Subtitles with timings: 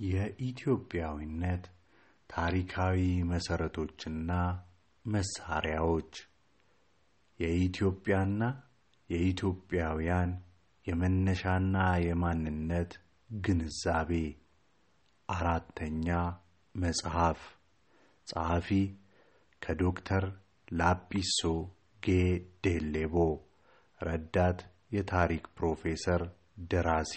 [0.00, 1.64] የኢትዮጵያዊነት
[2.30, 4.30] ታሪካዊ መሠረቶችና
[5.04, 6.12] መሣሪያዎች
[7.40, 8.42] የኢትዮጵያና
[9.10, 10.30] የኢትዮጵያውያን
[10.86, 11.76] የመነሻና
[12.06, 12.92] የማንነት
[13.30, 14.12] ግንዛቤ።
[15.28, 16.08] አራተኛ
[16.74, 17.40] መጽሐፍ።
[18.26, 18.68] ጸሐፊ
[19.62, 20.24] ከዶክተር
[20.72, 21.40] ላጲሶ
[22.02, 22.08] ጌ
[22.64, 23.14] ዴሌቦ።
[24.00, 24.60] ረዳት
[24.92, 26.22] የታሪክ ፕሮፌሰር
[26.70, 27.14] ደራሲ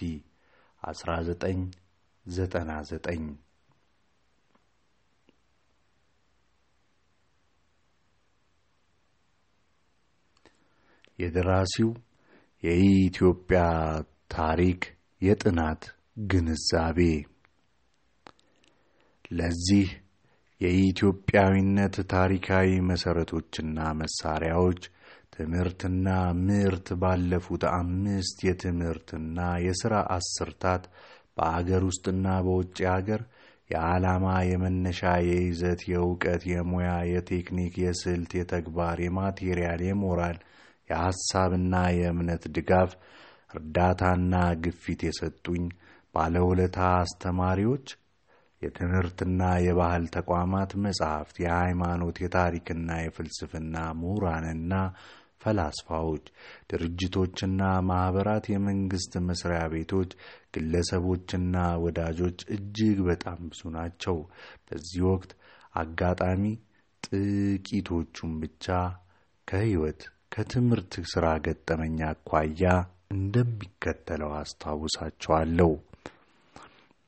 [2.26, 3.34] 1999
[11.20, 11.90] የደራሲው
[12.64, 13.62] የኢትዮጵያ
[14.36, 14.82] ታሪክ
[15.22, 15.84] የጥናት
[16.32, 17.00] ግንዛቤ።
[19.32, 19.88] ለዚህ
[20.62, 24.82] የኢትዮጵያዊነት ታሪካዊ መሠረቶችና መሣሪያዎች
[25.36, 26.08] ትምህርትና
[26.42, 30.84] ምርት ባለፉት አምስት የትምህርትና የሥራ አስርታት
[31.38, 33.22] በአገር ውስጥና በውጭ አገር
[33.70, 40.38] የዓላማ፣ የመነሻ፣ የይዘት፣ የእውቀት፣ የሙያ፣ የቴክኒክ፣ የስልት፣ የተግባር፣ የማቴሪያል፣ የሞራል፣
[40.90, 42.92] የሐሳብና የእምነት ድጋፍ
[43.54, 45.66] እርዳታና ግፊት የሰጡኝ
[46.16, 47.88] ባለውለታ አስተማሪዎች፣
[48.62, 54.74] የትምህርትና የባህል ተቋማት መጻሕፍት፣ የሃይማኖት፣ የታሪክና የፍልስፍና ምሁራንና
[55.44, 56.26] ፈላስፋዎች፣
[56.72, 60.12] ድርጅቶችና ማኅበራት፣ የመንግሥት መሥሪያ ቤቶች፣
[60.56, 64.18] ግለሰቦችና ወዳጆች እጅግ በጣም ብዙ ናቸው።
[64.68, 65.32] በዚህ ወቅት
[65.76, 66.44] አጋጣሚ
[67.04, 68.66] ጥቂቶቹን ብቻ
[69.48, 70.02] ከሕይወት
[70.34, 72.62] ከትምህርት ሥራ ገጠመኝ አኳያ
[73.14, 75.72] እንደሚከተለው አስታውሳቸዋለሁ።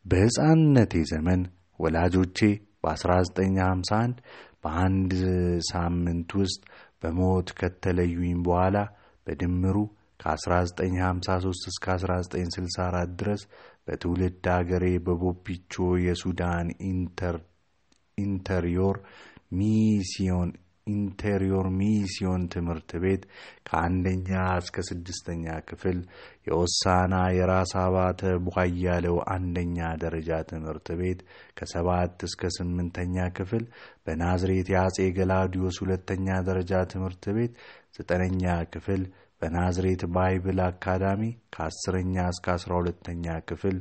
[0.06, 1.42] በሕፃንነቴ ዘመን
[1.80, 2.40] ወላጆቼ
[2.84, 4.20] በ1951
[4.64, 5.14] በአንድ
[5.70, 6.62] ሳምንት ውስጥ
[7.06, 8.78] በሞት ከተለዩኝ በኋላ
[9.28, 9.78] በድምሩ
[10.20, 13.42] ከ1953 እስከ 1964 ድረስ
[13.88, 15.74] በትውልድ አገሬ በቦፒቾ
[16.06, 16.68] የሱዳን
[18.18, 18.98] Interior
[19.60, 20.50] Mission
[20.88, 23.24] Interior Mission ትምህርት ቤት
[23.68, 24.28] ከአንደኛ
[24.60, 25.98] እስከ ስድስተኛ ክፍል
[26.48, 31.22] የወሳና የራስ አባተ ቧያለው አንደኛ ደረጃ ትምህርት ቤት
[31.60, 33.64] ከሰባት እስከ ስምንተኛ ክፍል
[34.06, 37.56] በናዝሬት የአጼ ገላውዲዮስ ሁለተኛ ደረጃ ትምህርት ቤት
[37.98, 38.44] ዘጠነኛ
[38.74, 39.04] ክፍል
[39.42, 41.24] በናዝሬት Bible Academy
[41.56, 43.80] ከአስረኛ እስከ አስራ ሁለተኛ ክፍል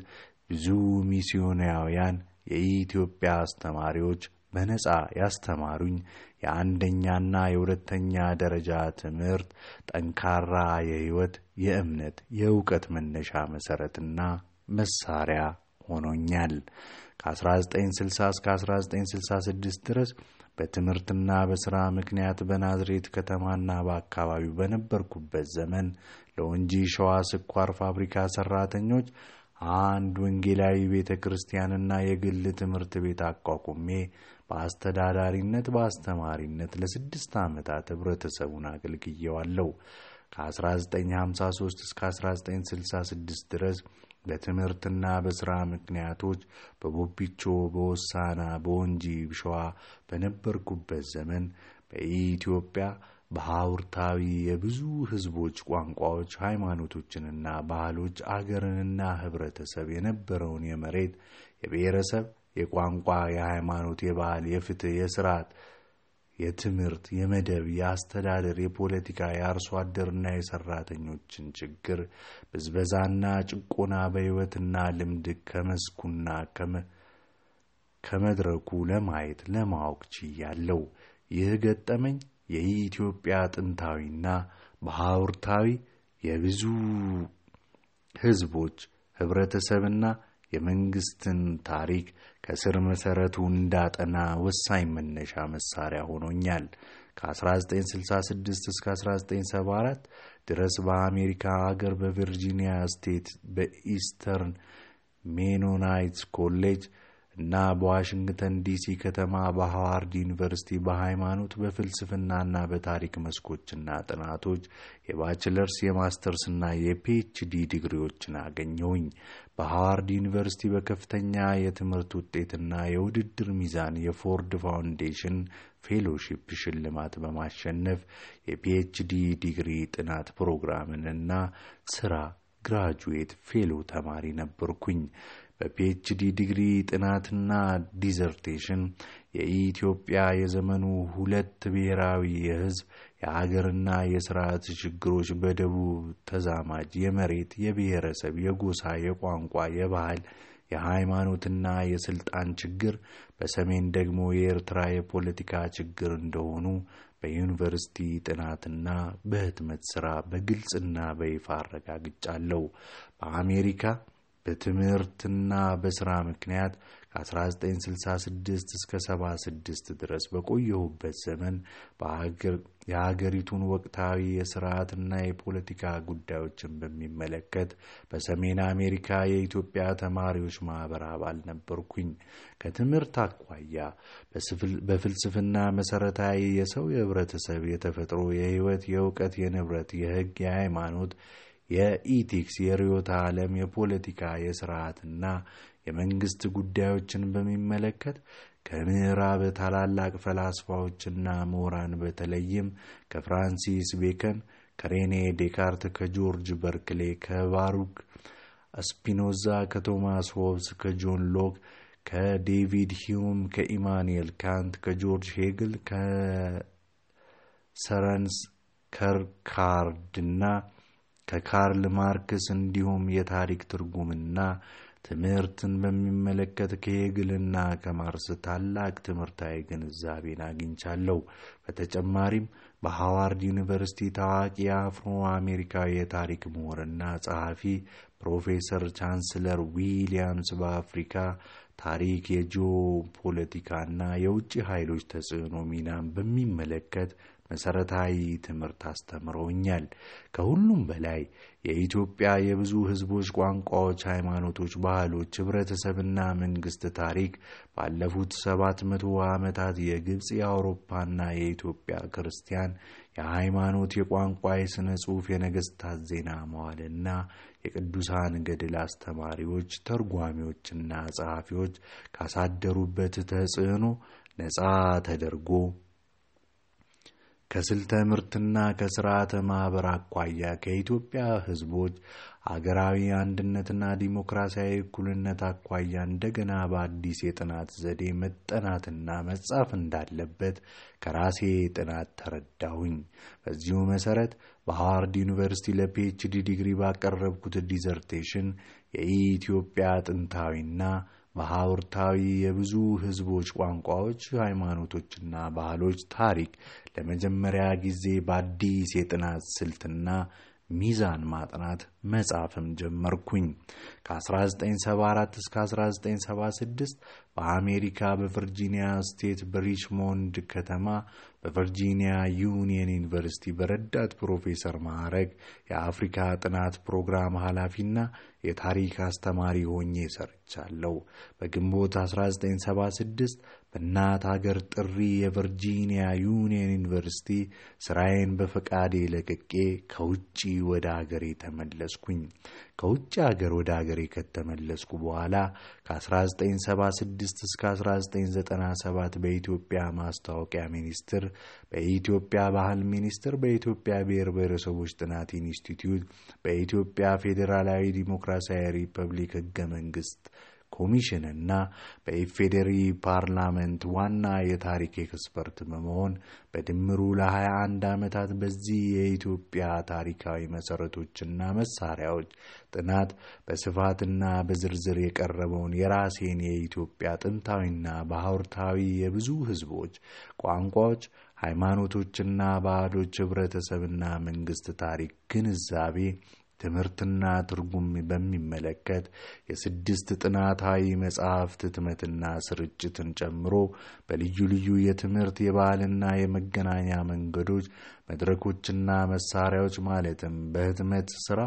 [0.48, 0.66] ብዙ
[1.10, 2.16] ሚስዮናውያን
[2.52, 4.22] የኢትዮጵያ አስተማሪዎች
[4.54, 4.86] በነጻ
[5.18, 5.96] ያስተማሩኝ
[6.42, 8.70] የአንደኛና የሁለተኛ ደረጃ
[9.00, 9.50] ትምህርት
[9.90, 10.54] ጠንካራ
[10.88, 11.34] የሕይወት፣
[11.64, 14.18] የእምነት፣ የእውቀት መነሻ መሠረትና
[14.78, 15.42] መሳሪያ
[15.88, 16.54] ሆኖኛል።
[17.22, 20.10] ከ1960 እስከ 1966 ድረስ
[20.58, 25.86] በትምህርትና በሥራ ምክንያት በናዝሬት ከተማና በአካባቢው በነበርኩበት ዘመን
[26.36, 29.08] ለወንጂ ሸዋ ስኳር ፋብሪካ ሠራተኞች
[29.80, 33.88] አንድ ወንጌላዊ ቤተ ክርስቲያንና የግል ትምህርት ቤት አቋቁሜ
[34.54, 39.68] በአስተዳዳሪነት በአስተማሪነት ለስድስት ዓመታት ኅብረተሰቡን አገልግየዋለሁ።
[40.34, 43.22] ከ1953 እስከ 1966
[43.52, 43.78] ድረስ
[44.26, 46.40] በትምህርትና በሥራ ምክንያቶች
[46.82, 47.42] በቦቢቾ፣
[47.74, 49.04] በወሳና፣ በወንጂ
[49.40, 49.56] ሸዋ
[50.08, 51.44] በነበርኩበት ዘመን
[51.90, 52.86] በኢትዮጵያ
[53.30, 61.14] በሐውርታዊ የብዙ ሕዝቦች ቋንቋዎች፣ ሃይማኖቶችንና ባህሎች አገርንና ኅብረተሰብ የነበረውን የመሬት፣
[61.62, 62.26] የብሔረሰብ፣
[62.56, 65.48] የቋንቋ፣ የሃይማኖት፣ የባህል፣ የፍትሕ፣ የሥርዓት፣
[66.38, 72.00] የትምህርት፣ የመደብ፣ የአስተዳደር፣ የፖለቲካ፣ የአርሶ አደርና የሠራተኞችን ችግር፣
[72.50, 76.28] ብዝበዛና ጭቆና በሕይወትና ልምድ ከመስኩና
[78.04, 80.80] ከመድረኩ ለማየት ለማወቅ ችያለሁ።
[81.30, 82.16] ይህ ገጠመኝ
[82.54, 84.26] የኢትዮጵያ ጥንታዊና
[84.82, 85.68] በሐውርታዊ
[86.22, 86.60] የብዙ
[88.14, 88.76] ሕዝቦች
[89.16, 90.04] ኅብረተሰብና
[90.54, 92.06] የመንግሥትን ታሪክ
[92.44, 96.66] ከስር መሠረቱ እንዳጠና ወሳኝ መነሻ መሣሪያ ሆኖኛል።
[97.18, 100.08] ከ1966 እስከ 1974
[100.48, 104.52] ድረስ በአሜሪካ አገር በቨርጂኒያ State በ Eastern
[105.24, 106.82] Mennonite College
[107.36, 114.64] እና በዋሽንግተን ዲሲ ከተማ በሃዋርድ ዩኒቨርሲቲ በሃይማኖት በፍልስፍናና በታሪክ መስኮችና ጥናቶች
[115.08, 119.06] የባችለርስ የማስተርስና የፒኤችዲ ዲግሪዎችን አገኘሁኝ።
[119.58, 125.36] በሃዋርድ ዩኒቨርሲቲ በከፍተኛ የትምህርት ውጤትና የውድድር ሚዛን የ Ford Foundation
[125.86, 128.00] Fellowship ሽልማት በማሸነፍ
[128.48, 131.30] የ PhD ዲግሪ ጥናት ፕሮግራምንና
[131.94, 132.12] ስራ
[132.64, 135.00] graduate fellow ተማሪ ነበርኩኝ።
[135.60, 137.50] በ PhD ዲግሪ ጥናትና
[138.02, 138.82] dissertation
[139.38, 140.84] የኢትዮጵያ የዘመኑ
[141.14, 142.86] ሁለት ብሔራዊ የሕዝብ
[143.22, 150.20] የአገርና የስርዓት ችግሮች በደቡብ ተዛማጅ የመሬት፣ የብሔረሰብ፣ የጎሳ፣ የቋንቋ፣ የባህል፣
[150.74, 152.94] የሃይማኖትና የስልጣን ችግር፣
[153.38, 156.66] በሰሜን ደግሞ የኤርትራ የፖለቲካ ችግር እንደሆኑ
[157.20, 158.88] በዩኒቨርሲቲ ጥናትና
[159.26, 162.62] በህትመት ሥራ በግልጽና በይፋ አረጋግጫለሁ።
[163.18, 163.84] በአሜሪካ
[164.46, 165.52] በትምህርትና
[165.82, 166.74] በሥራ ምክንያት
[167.14, 171.56] ከ1966 እስከ 76 ድረስ በቆየሁበት ዘመን
[172.88, 177.70] የሀገሪቱን ወቅታዊ የስርዓትና የፖለቲካ ጉዳዮችን በሚመለከት
[178.10, 182.10] በሰሜን አሜሪካ የኢትዮጵያ ተማሪዎች ማኅበር አባል ነበርኩኝ።
[182.62, 183.78] ከትምህርት አኳያ
[184.88, 191.14] በፍልስፍና መሠረታዊ የሰው የህብረተሰብ፣ የተፈጥሮ፣ የህይወት፣ የእውቀት፣ የንብረት፣ የህግ፣ የሃይማኖት
[191.70, 195.24] የኢቲክስ፣ የርዕዮተ ዓለም፣ የፖለቲካ፣ የስርዓትና
[195.86, 198.16] የመንግስት ጉዳዮችን በሚመለከት
[198.68, 202.68] ከምዕራብ ታላላቅ ፈላስፋዎችና ምሁራን በተለይም
[203.12, 204.38] ከፍራንሲስ ቤከን፣
[204.78, 207.94] ከሬኔ ዴካርት፣ ከጆርጅ በርክሌ፣ ከባሩክ
[208.84, 211.56] ስፒኖዛ፣ ከቶማስ ሆብስ፣ ከጆን ሎክ፣
[212.06, 215.72] ከዴቪድ ሂዩም፣ ከኢማኑኤል ካንት፣ ከጆርጅ ሄግል፣
[217.74, 218.36] ከሶረን
[218.92, 220.42] ኪርከጋርድና
[221.28, 224.38] ከካርል ማርክስ እንዲሁም የታሪክ ትርጉምና
[225.06, 231.18] ትምህርትን በሚመለከት ከሄግልና ከማርክስ ታላቅ ትምህርታዊ ግንዛቤን አግኝቻለሁ።
[231.64, 232.46] በተጨማሪም
[232.82, 237.62] በሃዋርድ ዩኒቨርሲቲ ታዋቂ የአፍሮ አሜሪካዊ የታሪክ ምሁርና ጸሐፊ
[238.22, 241.14] ፕሮፌሰር ቻንስለር ዊሊያምስ በአፍሪካ
[241.78, 242.66] ታሪክ የጂኦ
[243.18, 247.10] ፖለቲካና የውጭ ኃይሎች ተጽዕኖ ሚናን በሚመለከት
[247.50, 248.14] መሰረታዊ
[248.44, 249.84] ትምህርት አስተምረውኛል።
[250.34, 251.20] ከሁሉም በላይ
[251.64, 257.34] የኢትዮጵያ የብዙ ሕዝቦች ቋንቋዎች፣ ሃይማኖቶች፣ ባህሎች፣ ህብረተሰብና መንግስት ታሪክ
[257.76, 262.72] ባለፉት ሰባት መቶ ዓመታት የግብፅ የአውሮፓና የኢትዮጵያ ክርስቲያን
[263.18, 267.08] የሃይማኖት፣ የቋንቋ፣ የሥነ ጽሑፍ፣ የነገሥታት ዜና መዋልና
[267.66, 271.74] የቅዱሳን ገድል አስተማሪዎች፣ ተርጓሚዎችና ጸሐፊዎች
[272.16, 273.84] ካሳደሩበት ተጽዕኖ
[274.38, 274.58] ነፃ
[275.06, 275.50] ተደርጎ
[277.54, 281.94] ከስልተ ምርትና ከስርዓተ ማኅበር አኳያ ከኢትዮጵያ ሕዝቦች
[282.46, 290.56] አገራዊ አንድነትና ዲሞክራሲያዊ እኩልነት አኳያ እንደገና በአዲስ የጥናት ዘዴ መጠናትና መጻፍ እንዳለበት
[291.04, 291.40] ከራሴ
[291.76, 292.96] ጥናት ተረዳሁኝ።
[293.44, 294.34] በዚሁ መሠረት
[294.66, 298.48] በሃዋርድ ዩኒቨርሲቲ ለ PhD ዲግሪ ባቀረብኩት dissertation
[298.94, 300.82] የኢትዮጵያ ጥንታዊና
[301.36, 306.52] በሐውርታዊ የብዙ ሕዝቦች ቋንቋዎች፣ ሃይማኖቶችና ባህሎች ታሪክ
[306.96, 310.08] ለመጀመሪያ ጊዜ በአዲስ የጥናት ስልትና
[310.70, 311.80] ሚዛን ማጥናት
[312.12, 313.46] መጻፍም ጀመርኩኝ።
[314.06, 316.96] ከ1974 እስከ 1976
[317.36, 320.86] በአሜሪካ በቨርጂኒያ State በሪችሞንድ ከተማ
[321.44, 325.30] በቨርጂኒያ ዩኒየን ዩኒቨርሲቲ በረዳት ፕሮፌሰር ማዕረግ
[325.70, 327.98] የአፍሪካ ጥናት ፕሮግራም ኃላፊና
[328.44, 330.94] የታሪክ አስተማሪ ሆኜ ሰርቻለሁ።
[331.38, 333.36] በግንቦት 1976
[333.74, 337.28] በእናት አገር ጥሪ የቨርጂኒያ ዩኒየን ዩኒቨርሲቲ
[337.84, 339.52] ስራዬን በፈቃዴ ለቅቄ
[339.92, 342.20] ከውጭ ወደ አገሬ ተመለስኩኝ።
[342.78, 345.34] ከውጭ አገር ወደ አገሬ ከተመለስኩ በኋላ
[345.88, 351.26] ከ1976 እስከ 1997 በኢትዮጵያ ማስታወቂያ ሚኒስቴር፣
[351.72, 356.04] በኢትዮጵያ ባህል ሚኒስቴር፣ በኢትዮጵያ ብሔር ብሔረሰቦች ጥናት ኢንስቲትዩት፣
[356.44, 360.22] በኢትዮጵያ ፌዴራላዊ ዲሞክራሲያዊ ሪፐብሊክ ህገ መንግስት
[360.74, 361.50] ኮሚሽን እና
[362.04, 362.70] በኢፌዴሪ
[363.04, 366.14] parliament ዋና የታሪክ expert በመሆን
[366.54, 372.28] በድምሩ ለ21 ዓመታት በዚህ የኢትዮጵያ ታሪካዊ መሠረቶችና መሳሪያዎች
[372.74, 373.10] ጥናት
[373.46, 377.82] በስፋትና በዝርዝር የቀረበውን የራሴን የኢትዮጵያ ጥንታዊና
[378.12, 379.94] ባህርታዊ የብዙ ህዝቦች
[380.44, 381.04] ቋንቋዎች፣
[381.44, 385.98] ሃይማኖቶችና ባህሎች ህብረተሰብና መንግስት ታሪክ ግንዛቤ
[386.60, 389.04] ትምህርትና ትርጉም በሚመለከት
[389.50, 393.54] የስድስት ጥናታዊ መጽሐፍት ህትመትና ስርጭትን ጨምሮ
[394.08, 397.66] በልዩ ልዩ የትምህርት የባህልና የመገናኛ መንገዶች
[398.10, 401.40] መድረኮችና መሳሪያዎች ማለትም በህትመት ስራ፣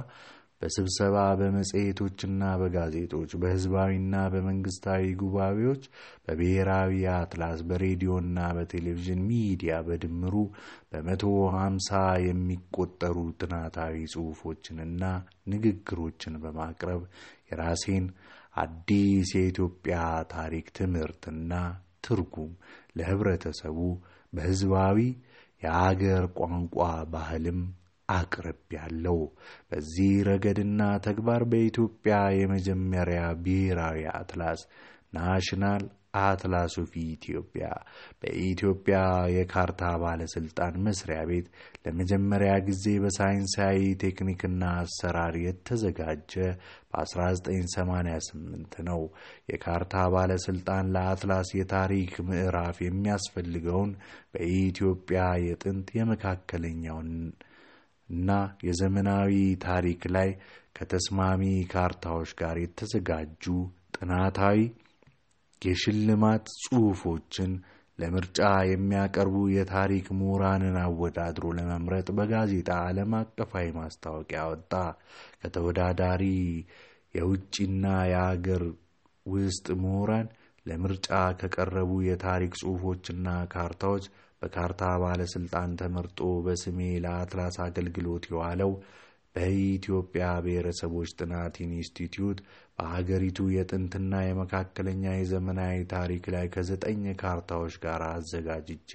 [0.62, 5.84] በስብሰባ፣ በመጽሔቶችና በጋዜጦች፣ በህዝባዊና በመንግስታዊ ጉባኤዎች፣
[6.26, 10.36] በብሔራዊ አትላስ፣ በሬዲዮና በቴሌቪዥን ሚዲያ በድምሩ
[10.92, 11.24] በመቶ
[11.58, 11.92] ሀምሳ
[12.28, 15.04] የሚቆጠሩ ጥናታዊ ጽሑፎችንና
[15.54, 17.04] ንግግሮችን በማቅረብ
[17.52, 18.08] የራሴን
[18.58, 19.98] አዲስ የኢትዮጵያ
[20.34, 21.52] ታሪክ ትምህርትና
[22.06, 22.52] ትርጉም
[22.98, 23.80] ለህብረተሰቡ
[24.34, 24.98] በህዝባዊ
[25.62, 26.76] የአገር ቋንቋ
[27.14, 27.60] ባህልም
[28.10, 29.20] አቅርብ ያለው
[29.70, 34.62] በዚህ ረገድና ተግባር በኢትዮጵያ የመጀመሪያ ብሔራዊ አትላስ
[35.18, 35.84] ናሽናል
[36.20, 37.66] Atlas of Ethiopia
[38.22, 38.98] በኢትዮጵያ
[39.34, 41.48] የካርታ ባለስልጣን መስሪያ ቤት
[41.86, 46.34] ለመጀመሪያ ጊዜ በሳይንሳዊ ቴክኒክና አሰራር የተዘጋጀ
[46.94, 49.02] በ1988 ነው።
[49.52, 53.92] የካርታ ባለስልጣን ለአትላስ የታሪክ ምዕራፍ የሚያስፈልገውን
[54.34, 57.12] በኢትዮጵያ የጥንት የመካከለኛውን
[58.10, 58.30] እና
[58.68, 59.34] የዘመናዊ
[59.66, 60.30] ታሪክ ላይ
[60.78, 63.46] ከተስማሚ ካርታዎች ጋር የተዘጋጁ
[63.98, 64.60] ጥናታዊ
[65.62, 67.52] የሽልማት ጽሑፎችን
[68.00, 74.74] ለምርጫ የሚያቀርቡ የታሪክ ምሁራንን አወዳድሮ ለመምረጥ በጋዜጣ ዓለም አቀፋዊ ማስታወቂያ ወጣ።
[75.42, 76.24] ከተወዳዳሪ
[77.16, 78.64] የውጭና የአገር
[79.26, 80.28] ውስጥ ምሁራን
[80.66, 81.10] ለምርጫ
[81.40, 84.06] ከቀረቡ የታሪክ ጽሑፎችና ካርታዎች
[84.42, 88.72] በካርታ ባለስልጣን ተመርጦ በስሜ ለአትላስ አገልግሎት የዋለው
[89.36, 92.40] በኢትዮጵያ ብሔረሰቦች ጥናት ኢንስቲትዩት
[92.78, 98.92] በሀገሪቱ የጥንትና የመካከለኛ የዘመናዊ ታሪክ ላይ ከዘጠኝ ካርታዎች ጋር አዘጋጅቼ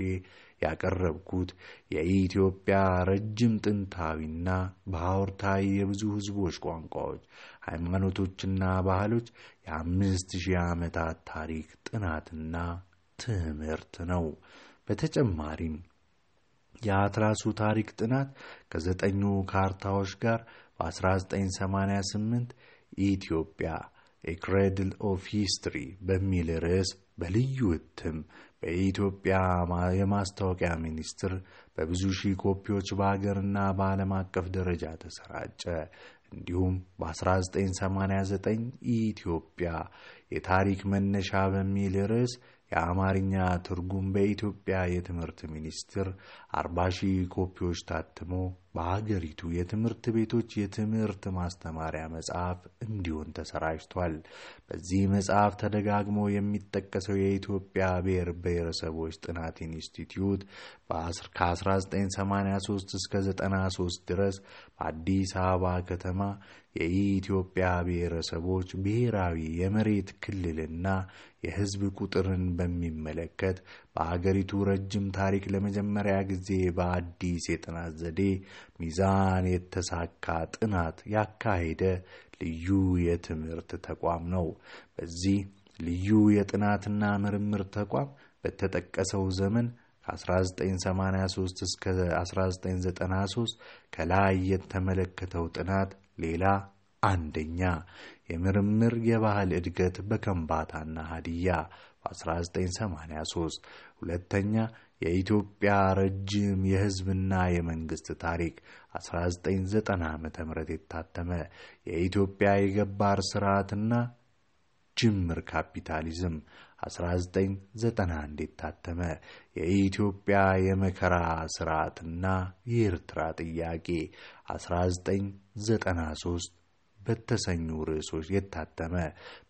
[0.63, 1.51] ያቀረብኩት
[1.95, 2.77] የኢትዮጵያ
[3.09, 4.49] ረጅም ጥንታዊና
[4.93, 7.23] በሐውርታዊ የብዙ ሕዝቦች ቋንቋዎች፣
[7.69, 9.29] ሃይማኖቶችና ባህሎች
[9.67, 12.55] የአምስት ሺህ ዓመታት ታሪክ ጥናትና
[13.19, 14.25] ትምህርት ነው።
[14.93, 15.77] በተጨማሪም
[16.83, 18.29] የአትላሱ ታሪክ ጥናት
[18.73, 19.21] ከዘጠኙ
[19.51, 20.41] ካርታዎች ጋር
[20.79, 22.51] በ1988
[23.07, 23.71] Ethiopia
[24.25, 25.77] A Cradle of History
[26.09, 28.19] በሚል ርዕስ በልዩ እትም
[28.63, 29.37] በኢትዮጵያ
[30.01, 31.33] የማስታወቂያ ሚኒስቴር
[31.77, 35.63] በብዙ ሺህ ኮፒዎች በሀገርና በዓለም አቀፍ ደረጃ ተሰራጨ።
[36.33, 38.63] እንዲሁም በ1989
[38.99, 39.71] ኢትዮጵያ
[40.35, 42.35] የታሪክ መነሻ በሚል ርዕስ
[42.73, 43.35] የአማርኛ
[43.67, 46.09] ትርጉም በኢትዮጵያ የትምህርት ሚኒስቴር
[46.59, 48.35] አርባ ሺህ ኮፒዎች ታትሞ
[48.75, 54.15] በሀገሪቱ የትምህርት ቤቶች የትምህርት ማስተማሪያ መጽሐፍ እንዲሆን ተሰራጭቷል።
[54.69, 60.45] በዚህ መጽሐፍ ተደጋግሞ የሚጠቀሰው የኢትዮጵያ ብሔር ብሔረሰቦች ጥናት ኢንስቲትዩት
[61.39, 64.39] ከ1983 እስከ 93 ድረስ
[64.75, 66.21] በአዲስ አበባ ከተማ
[66.77, 70.87] የኢትዮጵያ ብሔረሰቦች ብሔራዊ የመሬት ክልልና
[71.43, 73.57] የሕዝብ ቁጥርን በሚመለከት
[73.95, 78.21] በአገሪቱ ረጅም ታሪክ ለመጀመሪያ ጊዜ በአዲስ የጥናት ዘዴ
[78.81, 81.83] ሚዛን የተሳካ ጥናት ያካሄደ
[82.43, 82.69] ልዩ
[83.07, 84.47] የትምህርት ተቋም ነው።
[84.95, 85.39] በዚህ
[85.81, 88.11] ልዩ የጥናትና ምርምር ተቋም
[88.45, 89.67] በተጠቀሰው ዘመን
[90.07, 91.85] ከ1983 እስከ
[92.21, 93.59] 1993
[93.93, 96.45] ከላይ የተመለከተው ጥናት ሌላ
[97.03, 97.61] አንደኛ
[98.29, 101.51] የምርምር የባህል እድገት በከምባታና ሀዲያ
[102.05, 103.61] በ1983።
[104.01, 104.55] ሁለተኛ
[105.03, 108.57] የኢትዮጵያ ረጅም የሕዝብና የመንግስት ታሪክ
[108.99, 110.21] 1990 ዓ ም
[110.73, 111.31] የታተመ።
[111.89, 113.93] የኢትዮጵያ የገባር ስርዓትና
[114.97, 116.37] ጅምር ካፒታሊዝም
[116.87, 119.01] 1991 የታተመ።
[119.59, 121.17] የኢትዮጵያ የመከራ
[121.57, 122.25] ስርዓትና
[122.73, 123.89] የኤርትራ ጥያቄ
[124.55, 126.51] 1993
[127.07, 128.95] በተሰኙ ርዕሶች የታተመ።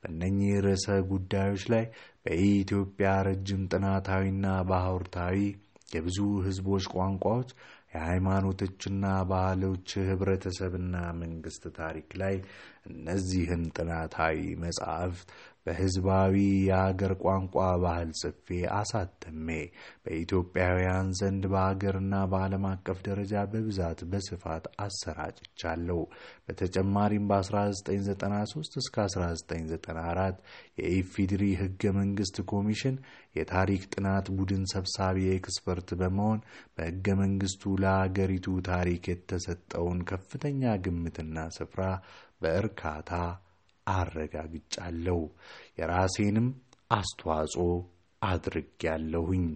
[0.00, 1.85] በእነኚህ ርዕሰ ጉዳዮች ላይ
[2.25, 5.38] በኢትዮጵያ ረጅም ጥናታዊና ባህርታዊ
[5.92, 7.49] የብዙ ህዝቦች ቋንቋዎች
[7.94, 12.37] የሃይማኖቶችና ባህሎች ህብረተሰብና መንግስት ታሪክ ላይ
[12.90, 15.28] እነዚህን ጥናታዊ መጻሕፍት
[15.66, 16.35] በህዝባዊ
[16.66, 18.47] የአገር ቋንቋ ባህል ጽፌ
[18.78, 19.49] አሳትሜ
[20.04, 26.00] በኢትዮጵያውያን ዘንድ በአገርና በዓለም አቀፍ ደረጃ በብዛት በስፋት አሰራጭቻለሁ።
[26.47, 30.40] በተጨማሪም በ1993 እስከ 1994
[30.81, 32.97] የኢፌዴሪ ህገ መንግስት ኮሚሽን
[33.37, 36.40] የታሪክ ጥናት ቡድን ሰብሳቢ expert በመሆን
[36.75, 41.83] በህገ መንግስቱ ለአገሪቱ ታሪክ የተሰጠውን ከፍተኛ ግምትና ስፍራ
[42.42, 43.09] በእርካታ
[43.94, 45.18] አረጋግጫለሁ።
[45.78, 46.49] የራሴንም
[46.90, 47.66] አስተዋጽኦ
[48.22, 49.46] አድርጌያለሁኝ።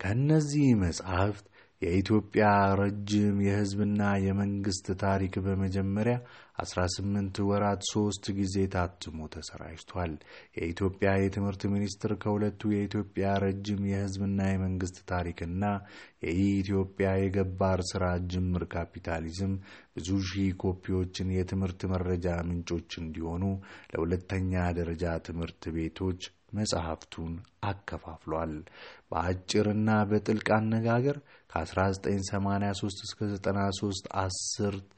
[0.00, 1.44] ከእነዚህ መጻሕፍት
[1.82, 2.44] የኢትዮጵያ
[2.80, 6.16] ረጅም የህዝብና የመንግስት ታሪክ በመጀመሪያ
[6.60, 10.12] 18 ወራት ሶስት ጊዜ ታትሞ ተሰራጭቷል።
[10.58, 15.62] የኢትዮጵያ የትምህርት ሚኒስቴር ከሁለቱ የኢትዮጵያ ረጅም የህዝብና የመንግስት ታሪክና
[16.28, 19.54] የኢትዮጵያ የገባር ስራ ጅምር ካፒታሊዝም
[19.96, 23.44] ብዙ ሺህ ኮፒዎችን የትምህርት መረጃ ምንጮች እንዲሆኑ
[23.92, 26.22] ለሁለተኛ ደረጃ ትምህርት ቤቶች
[26.54, 27.32] መጽሐፍቱን
[27.64, 28.54] አከፋፍሏል።
[29.10, 31.18] በአጭርና በጥልቅ አነጋገር
[31.52, 34.92] ከ1983 እስከ 93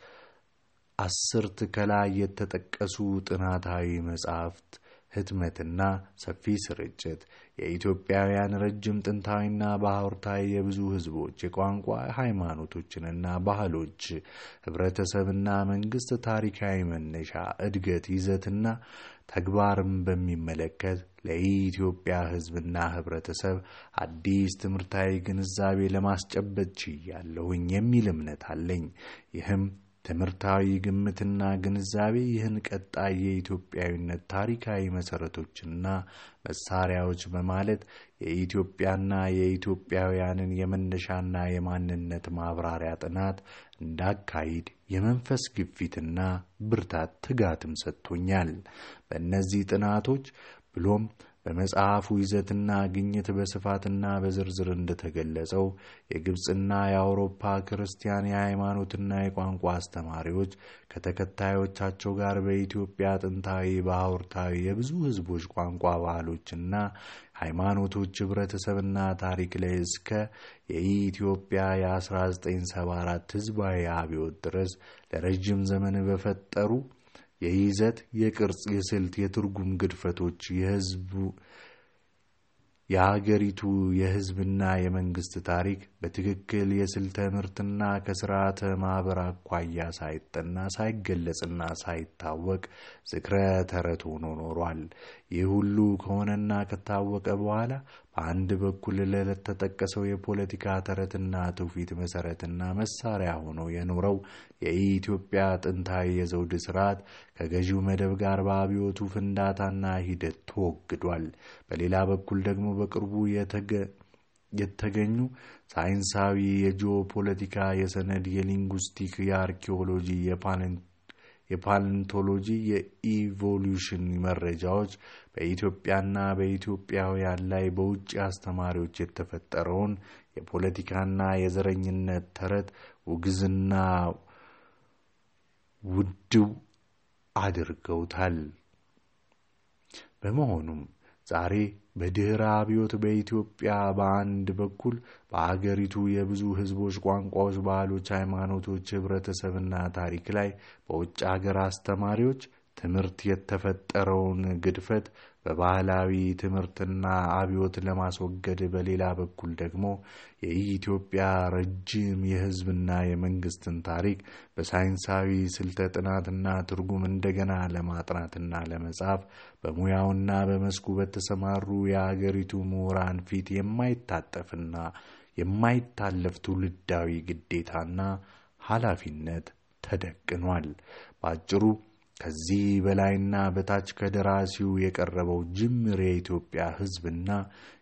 [0.99, 2.97] አስርት ከላይ የተጠቀሱ
[3.29, 4.71] ጥናታዊ መጻሕፍት
[5.13, 5.81] ህትመትና
[6.23, 7.21] ሰፊ ስርጭት
[7.59, 11.87] የኢትዮጵያውያን ረጅም ጥንታዊና ባህርታዊ የብዙ ህዝቦች የቋንቋ
[12.19, 14.03] ሃይማኖቶችንና ባህሎች
[14.67, 17.33] ህብረተሰብና መንግስት ታሪካዊ መነሻ
[17.67, 18.67] እድገት ይዘትና
[19.33, 23.57] ተግባርም በሚመለከት ለኢትዮጵያ ህዝብና ህብረተሰብ
[24.03, 28.85] አዲስ ትምህርታዊ ግንዛቤ ለማስጨበጥ ችያለሁኝ የሚል እምነት አለኝ።
[29.37, 29.65] ይህም
[30.05, 35.87] ትምህርታዊ ግምትና ግንዛቤ ይህን ቀጣይ የኢትዮጵያዊነት ታሪካዊ መሠረቶችና
[36.47, 37.81] መሳሪያዎች በማለት
[38.25, 43.39] የኢትዮጵያና የኢትዮጵያውያንን የመነሻና የማንነት ማብራሪያ ጥናት
[43.81, 46.19] እንዳካሂድ የመንፈስ ግፊትና
[46.69, 48.51] ብርታት ትጋትም ሰጥቶኛል።
[49.09, 50.25] በእነዚህ ጥናቶች
[50.77, 51.05] ብሎም
[51.47, 55.67] በመጽሐፉ ይዘትና ግኝት በስፋትና በዝርዝር እንደተገለጸው
[56.13, 60.53] የግብፅና የአውሮፓ ክርስቲያን የሃይማኖትና የቋንቋ አስተማሪዎች
[60.93, 66.75] ከተከታዮቻቸው ጋር በኢትዮጵያ ጥንታዊ ባህርታዊ የብዙ ህዝቦች ቋንቋ ባህሎችና
[67.41, 70.11] ሃይማኖቶች ህብረተሰብና ታሪክ ላይ እስከ
[70.73, 74.73] የኢትዮጵያ የ1974 ህዝባዊ አብዮት ድረስ
[75.11, 76.71] ለረዥም ዘመን በፈጠሩ
[77.41, 81.13] የይዘት፣ የቅርጽ፣ የስልት፣ የትርጉም ግድፈቶች የህዝቡ
[82.91, 83.61] የሀገሪቱ
[83.99, 92.63] የህዝብና የመንግስት ታሪክ በትክክል የስልተ ምርትና ከስርዓተ ማኅበር አኳያ ሳይጠና ሳይገለጽና ሳይታወቅ
[93.13, 93.35] ዝክረ
[93.73, 94.83] ተረት ሆኖ ኖሯል።
[95.33, 97.73] ይህ ሁሉ ከሆነና ከታወቀ በኋላ
[98.17, 104.17] በአንድ በኩል ለተጠቀሰው የፖለቲካ ተረትና ትውፊት መሰረትና መሳሪያ ሆኖ የኖረው
[104.65, 107.01] የኢትዮጵያ ጥንታዊ የዘውድ ስርዓት
[107.37, 111.27] ከገዢው መደብ ጋር በአብዮቱ ፍንዳታና ሂደት ተወግዷል።
[111.69, 113.13] በሌላ በኩል ደግሞ በቅርቡ
[114.53, 115.17] የተገኙ
[115.73, 120.09] ሳይንሳዊ የጂኦፖለቲካ፣ የሰነድ፣ የሊንጉስቲክ፣ የአርኪኦሎጂ፣
[121.51, 124.93] የፓሊንቶሎጂ፣ የኢቮሉሽን መረጃዎች
[125.35, 129.93] በኢትዮጵያና በኢትዮጵያውያን ላይ በውጭ አስተማሪዎች የተፈጠረውን
[130.37, 132.69] የፖለቲካና የዘረኝነት ተረት
[133.07, 133.73] ውግዝና
[135.83, 136.49] ውድው
[137.37, 138.37] አድርገውታል።
[140.23, 140.81] በመሆኑም
[141.27, 141.55] ዛሬ
[142.01, 144.97] በድኅረ አብዮት በኢትዮጵያ በአንድ በኩል
[145.31, 150.51] በአገሪቱ የብዙ ሕዝቦች ቋንቋዎች፣ ባህሎች፣ ሃይማኖቶች፣ ህብረተሰብና ታሪክ ላይ
[150.89, 152.43] በውጭ አገር አስተማሪዎች
[152.77, 155.07] ትምህርት የተፈጠረውን ግድፈት
[155.47, 159.85] በባህላዊ ትምህርትና አብዮት ለማስወገድ በሌላ በኩል ደግሞ
[160.45, 164.19] የኢትዮጵያ ረጅም የሕዝብና የመንግስትን ታሪክ
[164.57, 169.23] በሳይንሳዊ ስልተ ጥናትና ትርጉም እንደገና ለማጥናትና ለመጻፍ
[169.63, 174.75] በሙያውና በመስኩ በተሰማሩ የአገሪቱ ምሁራን ፊት የማይታጠፍና
[175.39, 178.01] የማይታለፍ ትውልዳዊ ግዴታና
[178.61, 179.47] ኃላፊነት
[179.85, 180.67] ተደቅኗል።
[181.19, 181.63] በአጭሩ
[182.17, 187.31] ከዚህ በላይና በታች ከደራሲው የቀረበው ጅምር የኢትዮጵያ ሕዝብና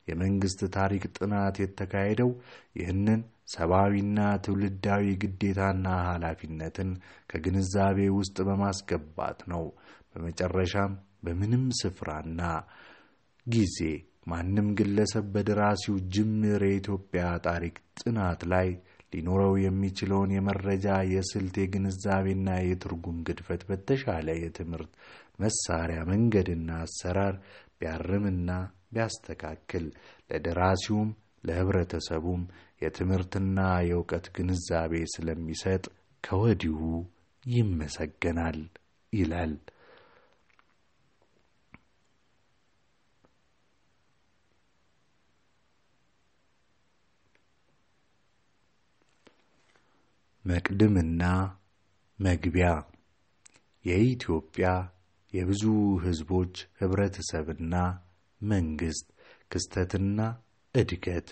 [0.08, 2.30] የመንግስት ታሪክ ጥናት የተካሄደው
[2.78, 3.20] ይህንን
[3.54, 6.90] ሰብአዊና ትውልዳዊ ግዴታና ኃላፊነትን
[7.30, 9.64] ከግንዛቤ ውስጥ በማስገባት ነው።
[10.10, 10.92] በመጨረሻም
[11.24, 12.40] በምንም ስፍራና
[13.46, 13.78] ጊዜ
[14.26, 18.68] ማንም ግለሰብ በደራሲው ጅምር የኢትዮጵያ ታሪክ ጥናት ላይ
[19.14, 24.92] ሊኖረው የሚችለውን የመረጃ የስልት የግንዛቤና የትርጉም ግድፈት በተሻለ የትምህርት
[25.38, 27.36] መሳሪያ መንገድና አሰራር
[27.78, 28.50] ቢያርምና
[28.94, 29.86] ቢያስተካክል
[30.30, 31.10] ለደራሲውም
[31.44, 32.42] ለህብረተሰቡም
[32.82, 35.84] የትምህርትና የእውቀት ግንዛቤ ስለሚሰጥ
[36.24, 36.78] ከወዲሁ
[37.44, 38.58] ይመሰገናል
[39.12, 39.52] ይላል።
[50.44, 51.22] መቅድምና
[52.18, 52.68] መግቢያ።
[53.84, 54.66] የኢትዮጵያ
[55.32, 55.62] የብዙ
[56.04, 57.74] ህዝቦች ህብረተሰብና
[58.40, 59.06] መንግስት
[59.50, 60.20] ክስተትና
[60.74, 61.28] እድገት።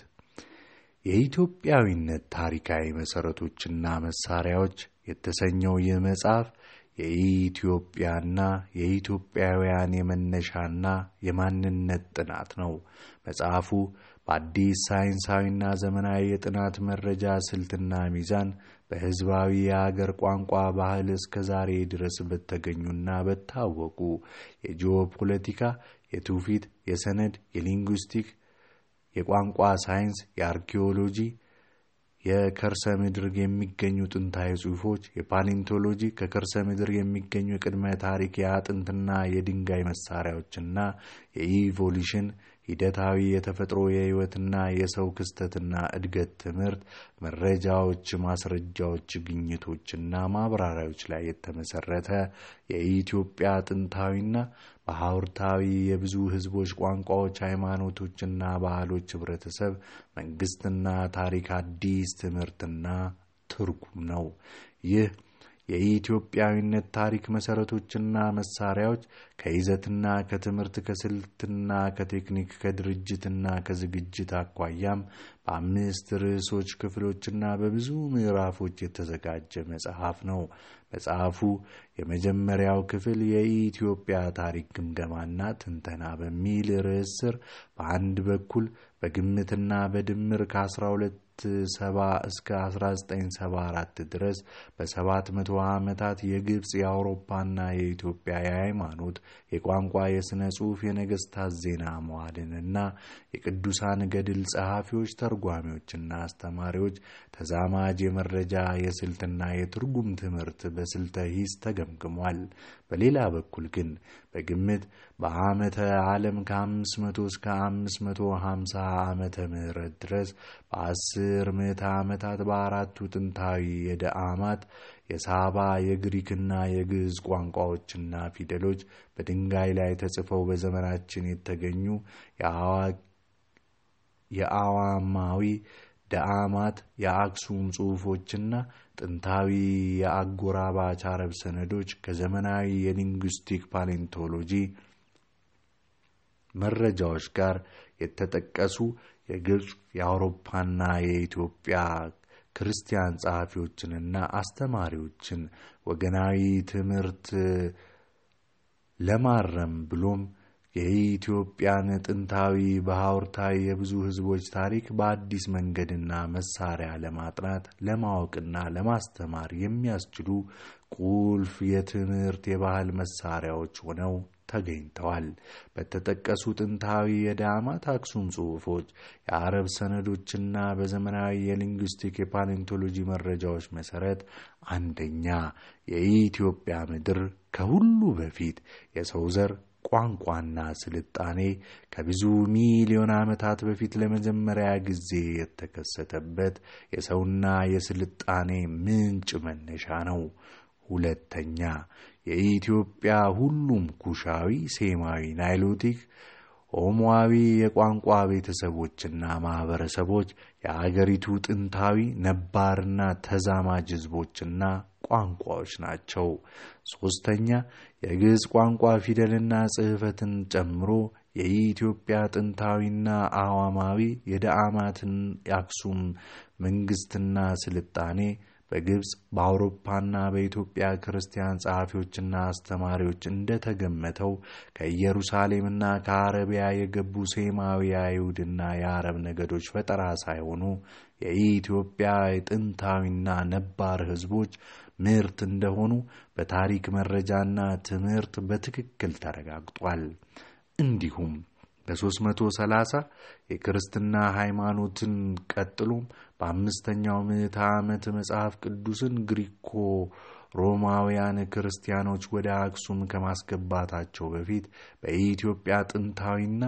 [1.05, 6.47] የኢትዮጵያዊነት ታሪካዊ መሠረቶችና መሳሪያዎች የተሰኘው ይህ መጽሐፍ
[6.97, 8.39] የኢትዮጵያና
[8.79, 10.85] የኢትዮጵያውያን የመነሻና
[11.27, 12.73] የማንነት ጥናት ነው።
[13.27, 13.69] መጽሐፉ
[14.27, 18.51] በአዲስ ሳይንሳዊና ዘመናዊ የጥናት መረጃ ስልትና ሚዛን
[18.93, 23.99] በህዝባዊ የአገር ቋንቋ ባህል እስከ ዛሬ ድረስ በተገኙና በታወቁ
[24.65, 25.61] የጂኦፖለቲካ፣
[26.13, 28.27] የትውፊት፣ የሰነድ፣ የ linguistic፣
[29.15, 31.17] የቋንቋ ሳይንስ፣ የአርኪኦሎጂ፣
[32.25, 40.77] የከርሰ ምድር የሚገኙ ጥንታዊ ጽሑፎች፣ የ paleontology፣ ከከርሰ ምድር የሚገኙ የቅድመ ታሪክ የአጥንትና የድንጋይ መሳሪያዎችና
[41.39, 42.27] የኢቮሉሽን
[42.67, 46.81] ሂደታዊ የተፈጥሮ የሕይወትና የሰው ክስተትና እድገት ትምህርት
[47.23, 52.09] መረጃዎች፣ ማስረጃዎች፣ ግኝቶችና ማብራሪያዎች ላይ የተመሰረተ
[52.73, 54.35] የኢትዮጵያ ጥንታዊና
[54.87, 59.75] በሐውርታዊ የብዙ ሕዝቦች ቋንቋዎች፣ ሃይማኖቶችና ባህሎች ህብረተሰብ
[60.17, 62.87] መንግስትና ታሪክ አዲስ ትምህርትና
[63.49, 64.25] ትርጉም ነው።
[64.87, 65.09] ይህ
[65.69, 69.03] የኢትዮጵያዊነት ታሪክ መሰረቶችና መሳሪያዎች
[69.41, 75.01] ከይዘትና ከትምህርት ከስልትና ከቴክኒክ ከድርጅትና ከዝግጅት አኳያም
[75.45, 80.41] በአምስት ርዕሶች ክፍሎችና በብዙ ምዕራፎች የተዘጋጀ መጽሐፍ ነው።
[80.93, 81.39] መጽሐፉ
[81.99, 87.35] የመጀመሪያው ክፍል የኢትዮጵያ ታሪክ ግምገማና ትንተና በሚል ርዕስ ስር
[87.77, 88.65] በአንድ በኩል
[89.01, 91.22] በግምትና በድምር ከ12
[91.73, 94.37] ሰባ እስከ 1974 ድረስ
[94.75, 99.17] በሰባት መቶ ዓመታት የግብፅ የአውሮፓና የኢትዮጵያ የሃይማኖት፣
[99.53, 102.77] የቋንቋ፣ የሥነ ጽሑፍ፣ የነገሥታት ዜና መዋዕልና
[103.35, 106.97] የቅዱሳን ገድል ጸሐፊዎች፣ ተርጓሚዎችና አስተማሪዎች
[107.37, 112.41] ተዛማጅ የመረጃ የስልትና የትርጉም ትምህርት በስልተ ሂስ ተገምግሟል።
[112.89, 113.89] በሌላ በኩል ግን
[114.33, 114.83] በግምት
[115.19, 120.29] በዓመተ ዓለም ከ500 እስከ 550 ዓመተ ምህረት ድረስ
[120.69, 124.63] በአስር ምዕተ ዓመታት በአራቱ ጥንታዊ የደአማት
[125.11, 128.81] የሳባ የግሪክና የግዕዝ ቋንቋዎችና ፊደሎች
[129.15, 131.85] በድንጋይ ላይ ተጽፈው በዘመናችን የተገኙ
[134.31, 135.43] የቅድመ
[136.11, 138.53] ደአማት የአክሱም ጽሑፎችና
[138.99, 139.51] ጥንታዊ
[140.01, 144.51] የአጎራባች አረብ ሰነዶች ከዘመናዊ የ linguistic paleontology
[146.55, 147.57] መረጃዎች ጋር
[148.01, 148.77] የተጠቀሱ
[149.29, 151.77] የግብፅ የአውሮፓና የኢትዮጵያ
[152.55, 155.41] ክርስቲያን ጸሐፊዎችንና አስተማሪዎችን
[155.85, 156.39] ወገናዊ
[156.71, 157.27] ትምህርት
[158.99, 160.21] ለማረም ብሎም
[160.75, 170.29] የኢትዮጵያን ጥንታዊ በሐውርታዊ የብዙ ሕዝቦች ታሪክ በአዲስ መንገድና መሳሪያ ለማጥናት ለማወቅና ለማስተማር የሚያስችሉ
[170.97, 174.15] ቁልፍ የትምህርት የባህል መሳሪያዎች ሆነው
[174.49, 175.27] ተገኝተዋል።
[175.75, 178.87] በተጠቀሱ ጥንታዊ የዳማት አክሱም ጽሑፎች፣
[179.27, 184.21] የአረብ ሰነዶችና በዘመናዊ የሊንጉስቲክ የፓሌንቶሎጂ መረጃዎች መሠረት
[184.73, 185.27] አንደኛ
[185.87, 187.21] የኢትዮጵያ ምድር
[187.55, 188.57] ከሁሉ በፊት
[188.97, 189.53] የሰው ዘር
[189.87, 191.39] ቋንቋና ስልጣኔ
[191.93, 192.21] ከብዙ
[192.53, 196.55] ሚሊዮን ዓመታት በፊት ለመጀመሪያ ጊዜ የተከሰተበት
[196.95, 200.21] የሰውና የስልጣኔ ምንጭ መነሻ ነው።
[200.89, 201.59] ሁለተኛ
[202.27, 205.99] የኢትዮጵያ ሁሉም ኩሻዊ፣ ሴማዊ፣ ናይሎቲክ፣
[206.73, 207.31] ኦሞዋዊ
[207.61, 210.29] የቋንቋ ቤተሰቦችና ማኅበረሰቦች
[210.63, 214.61] የአገሪቱ ጥንታዊ ነባርና ተዛማጅ ሕዝቦችና
[215.07, 216.27] ቋንቋዎች ናቸው።
[216.93, 217.49] ሦስተኛ
[218.03, 220.89] የግዕዝ ቋንቋ ፊደልና ጽሕፈትን ጨምሮ
[221.39, 223.07] የኢትዮጵያ ጥንታዊና
[223.41, 223.99] አዋማዊ
[224.31, 225.13] የደአማትን
[225.49, 226.01] የአክሱም
[226.65, 228.19] መንግሥትና ስልጣኔ
[228.73, 234.31] በግብፅ በአውሮፓና በኢትዮጵያ ክርስቲያን ጸሐፊዎችና አስተማሪዎች እንደተገመተው
[234.77, 240.63] ከኢየሩሳሌምና ከአረቢያ የገቡ ሴማዊ የአይሁድና የአረብ ነገዶች ፈጠራ ሳይሆኑ
[241.21, 244.53] የኢትዮጵያ የጥንታዊና ነባር ሕዝቦች
[245.03, 245.93] ምርት እንደሆኑ
[246.37, 250.03] በታሪክ መረጃና ትምህርት በትክክል ተረጋግጧል።
[250.79, 251.33] እንዲሁም
[251.87, 252.99] በ330
[253.51, 255.15] የክርስትና ሃይማኖትን
[255.53, 256.03] ቀጥሎም
[256.43, 259.69] በአምስተኛው ምዕተ ዓመት መጽሐፍ ቅዱስን ግሪኮ
[260.57, 264.65] ሮማውያን ክርስቲያኖች ወደ አክሱም ከማስገባታቸው በፊት
[265.03, 266.63] በኢትዮጵያ ጥንታዊና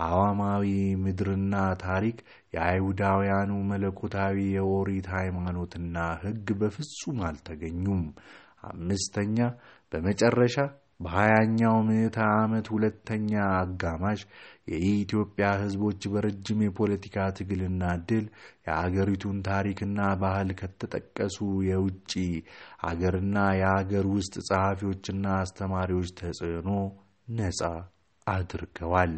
[0.00, 0.66] አዋማዊ
[1.04, 2.18] ምድርና ታሪክ
[2.54, 8.04] የአይሁዳውያኑ መለኮታዊ የኦሪት ሃይማኖትና ሕግ በፍጹም አልተገኙም።
[8.70, 9.38] አምስተኛ
[9.92, 10.56] በመጨረሻ
[11.04, 14.20] በሀያኛው ምዕተ ዓመት ሁለተኛ አጋማሽ
[14.72, 18.26] የኢትዮጵያ ሕዝቦች በረጅም የፖለቲካ ትግልና ድል
[18.66, 21.38] የአገሪቱን ታሪክና ባህል ከተጠቀሱ
[21.68, 22.12] የውጭ
[22.88, 26.70] አገርና የአገር ውስጥ ጸሐፊዎችና አስተማሪዎች ተጽዕኖ
[27.32, 27.60] ነፃ
[28.26, 29.14] አድርገዋል።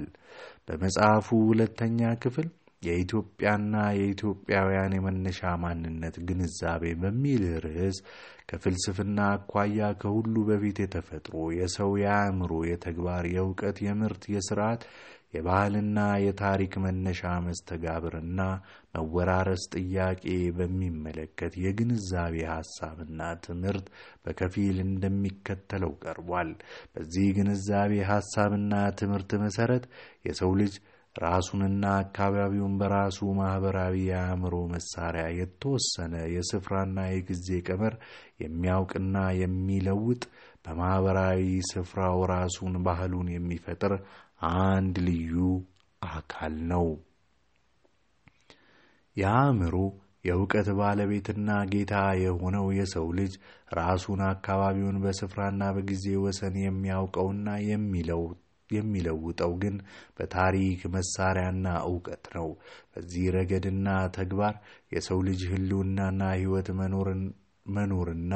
[0.69, 2.49] በመጽሐፉ ሁለተኛ ክፍል
[2.83, 7.99] የኢትዮጵያና የኢትዮጵያውያን የመነሻ ማንነት ግንዛቤ በሚል ርዕስ
[8.51, 14.83] ከፍልስፍና አኳያ ከሁሉ በፊት የተፈጥሮ የሰው የአእምሮ፣ የተግባር፣ የእውቀት፣ የምርት፣ የስርዓት፣
[15.35, 18.41] የባህልና የታሪክ መነሻ መስተጋብርና
[18.95, 20.25] መወራረስ ጥያቄ
[20.59, 23.87] በሚመለከት የግንዛቤ ሐሳብና ትምህርት
[24.25, 26.53] በከፊል እንደሚከተለው ቀርቧል።
[26.95, 29.87] በዚህ ግንዛቤ ሐሳብና ትምህርት መሠረት
[30.25, 30.77] የሰው ልጅ
[31.17, 37.95] ራሱንና አካባቢውን በራሱ ማኅበራዊ የአእምሮ መሳሪያ የተወሰነ የስፍራና የጊዜ ቀመር
[38.43, 40.23] የሚያውቅና የሚለውጥ
[40.65, 43.95] በማኅበራዊ ስፍራው ራሱን ባህሉን የሚፈጥር
[44.57, 45.37] አንድ ልዩ
[46.03, 46.87] አካል ነው።
[49.17, 49.75] የአእምሮ
[50.25, 53.33] የእውቀት ባለቤትና ጌታ የሆነው የሰው ልጅ
[53.79, 57.49] ራሱን አካባቢውን በስፍራና በጊዜ ወሰን የሚያውቀውና
[58.71, 59.77] የሚለውጠው ግን
[60.17, 62.49] በታሪክ መሳሪያና እውቀት ነው።
[62.93, 64.55] በዚህ ረገድና ተግባር
[64.93, 66.69] የሰው ልጅ ሕልውናና ሕይወት
[67.67, 68.35] መኖርና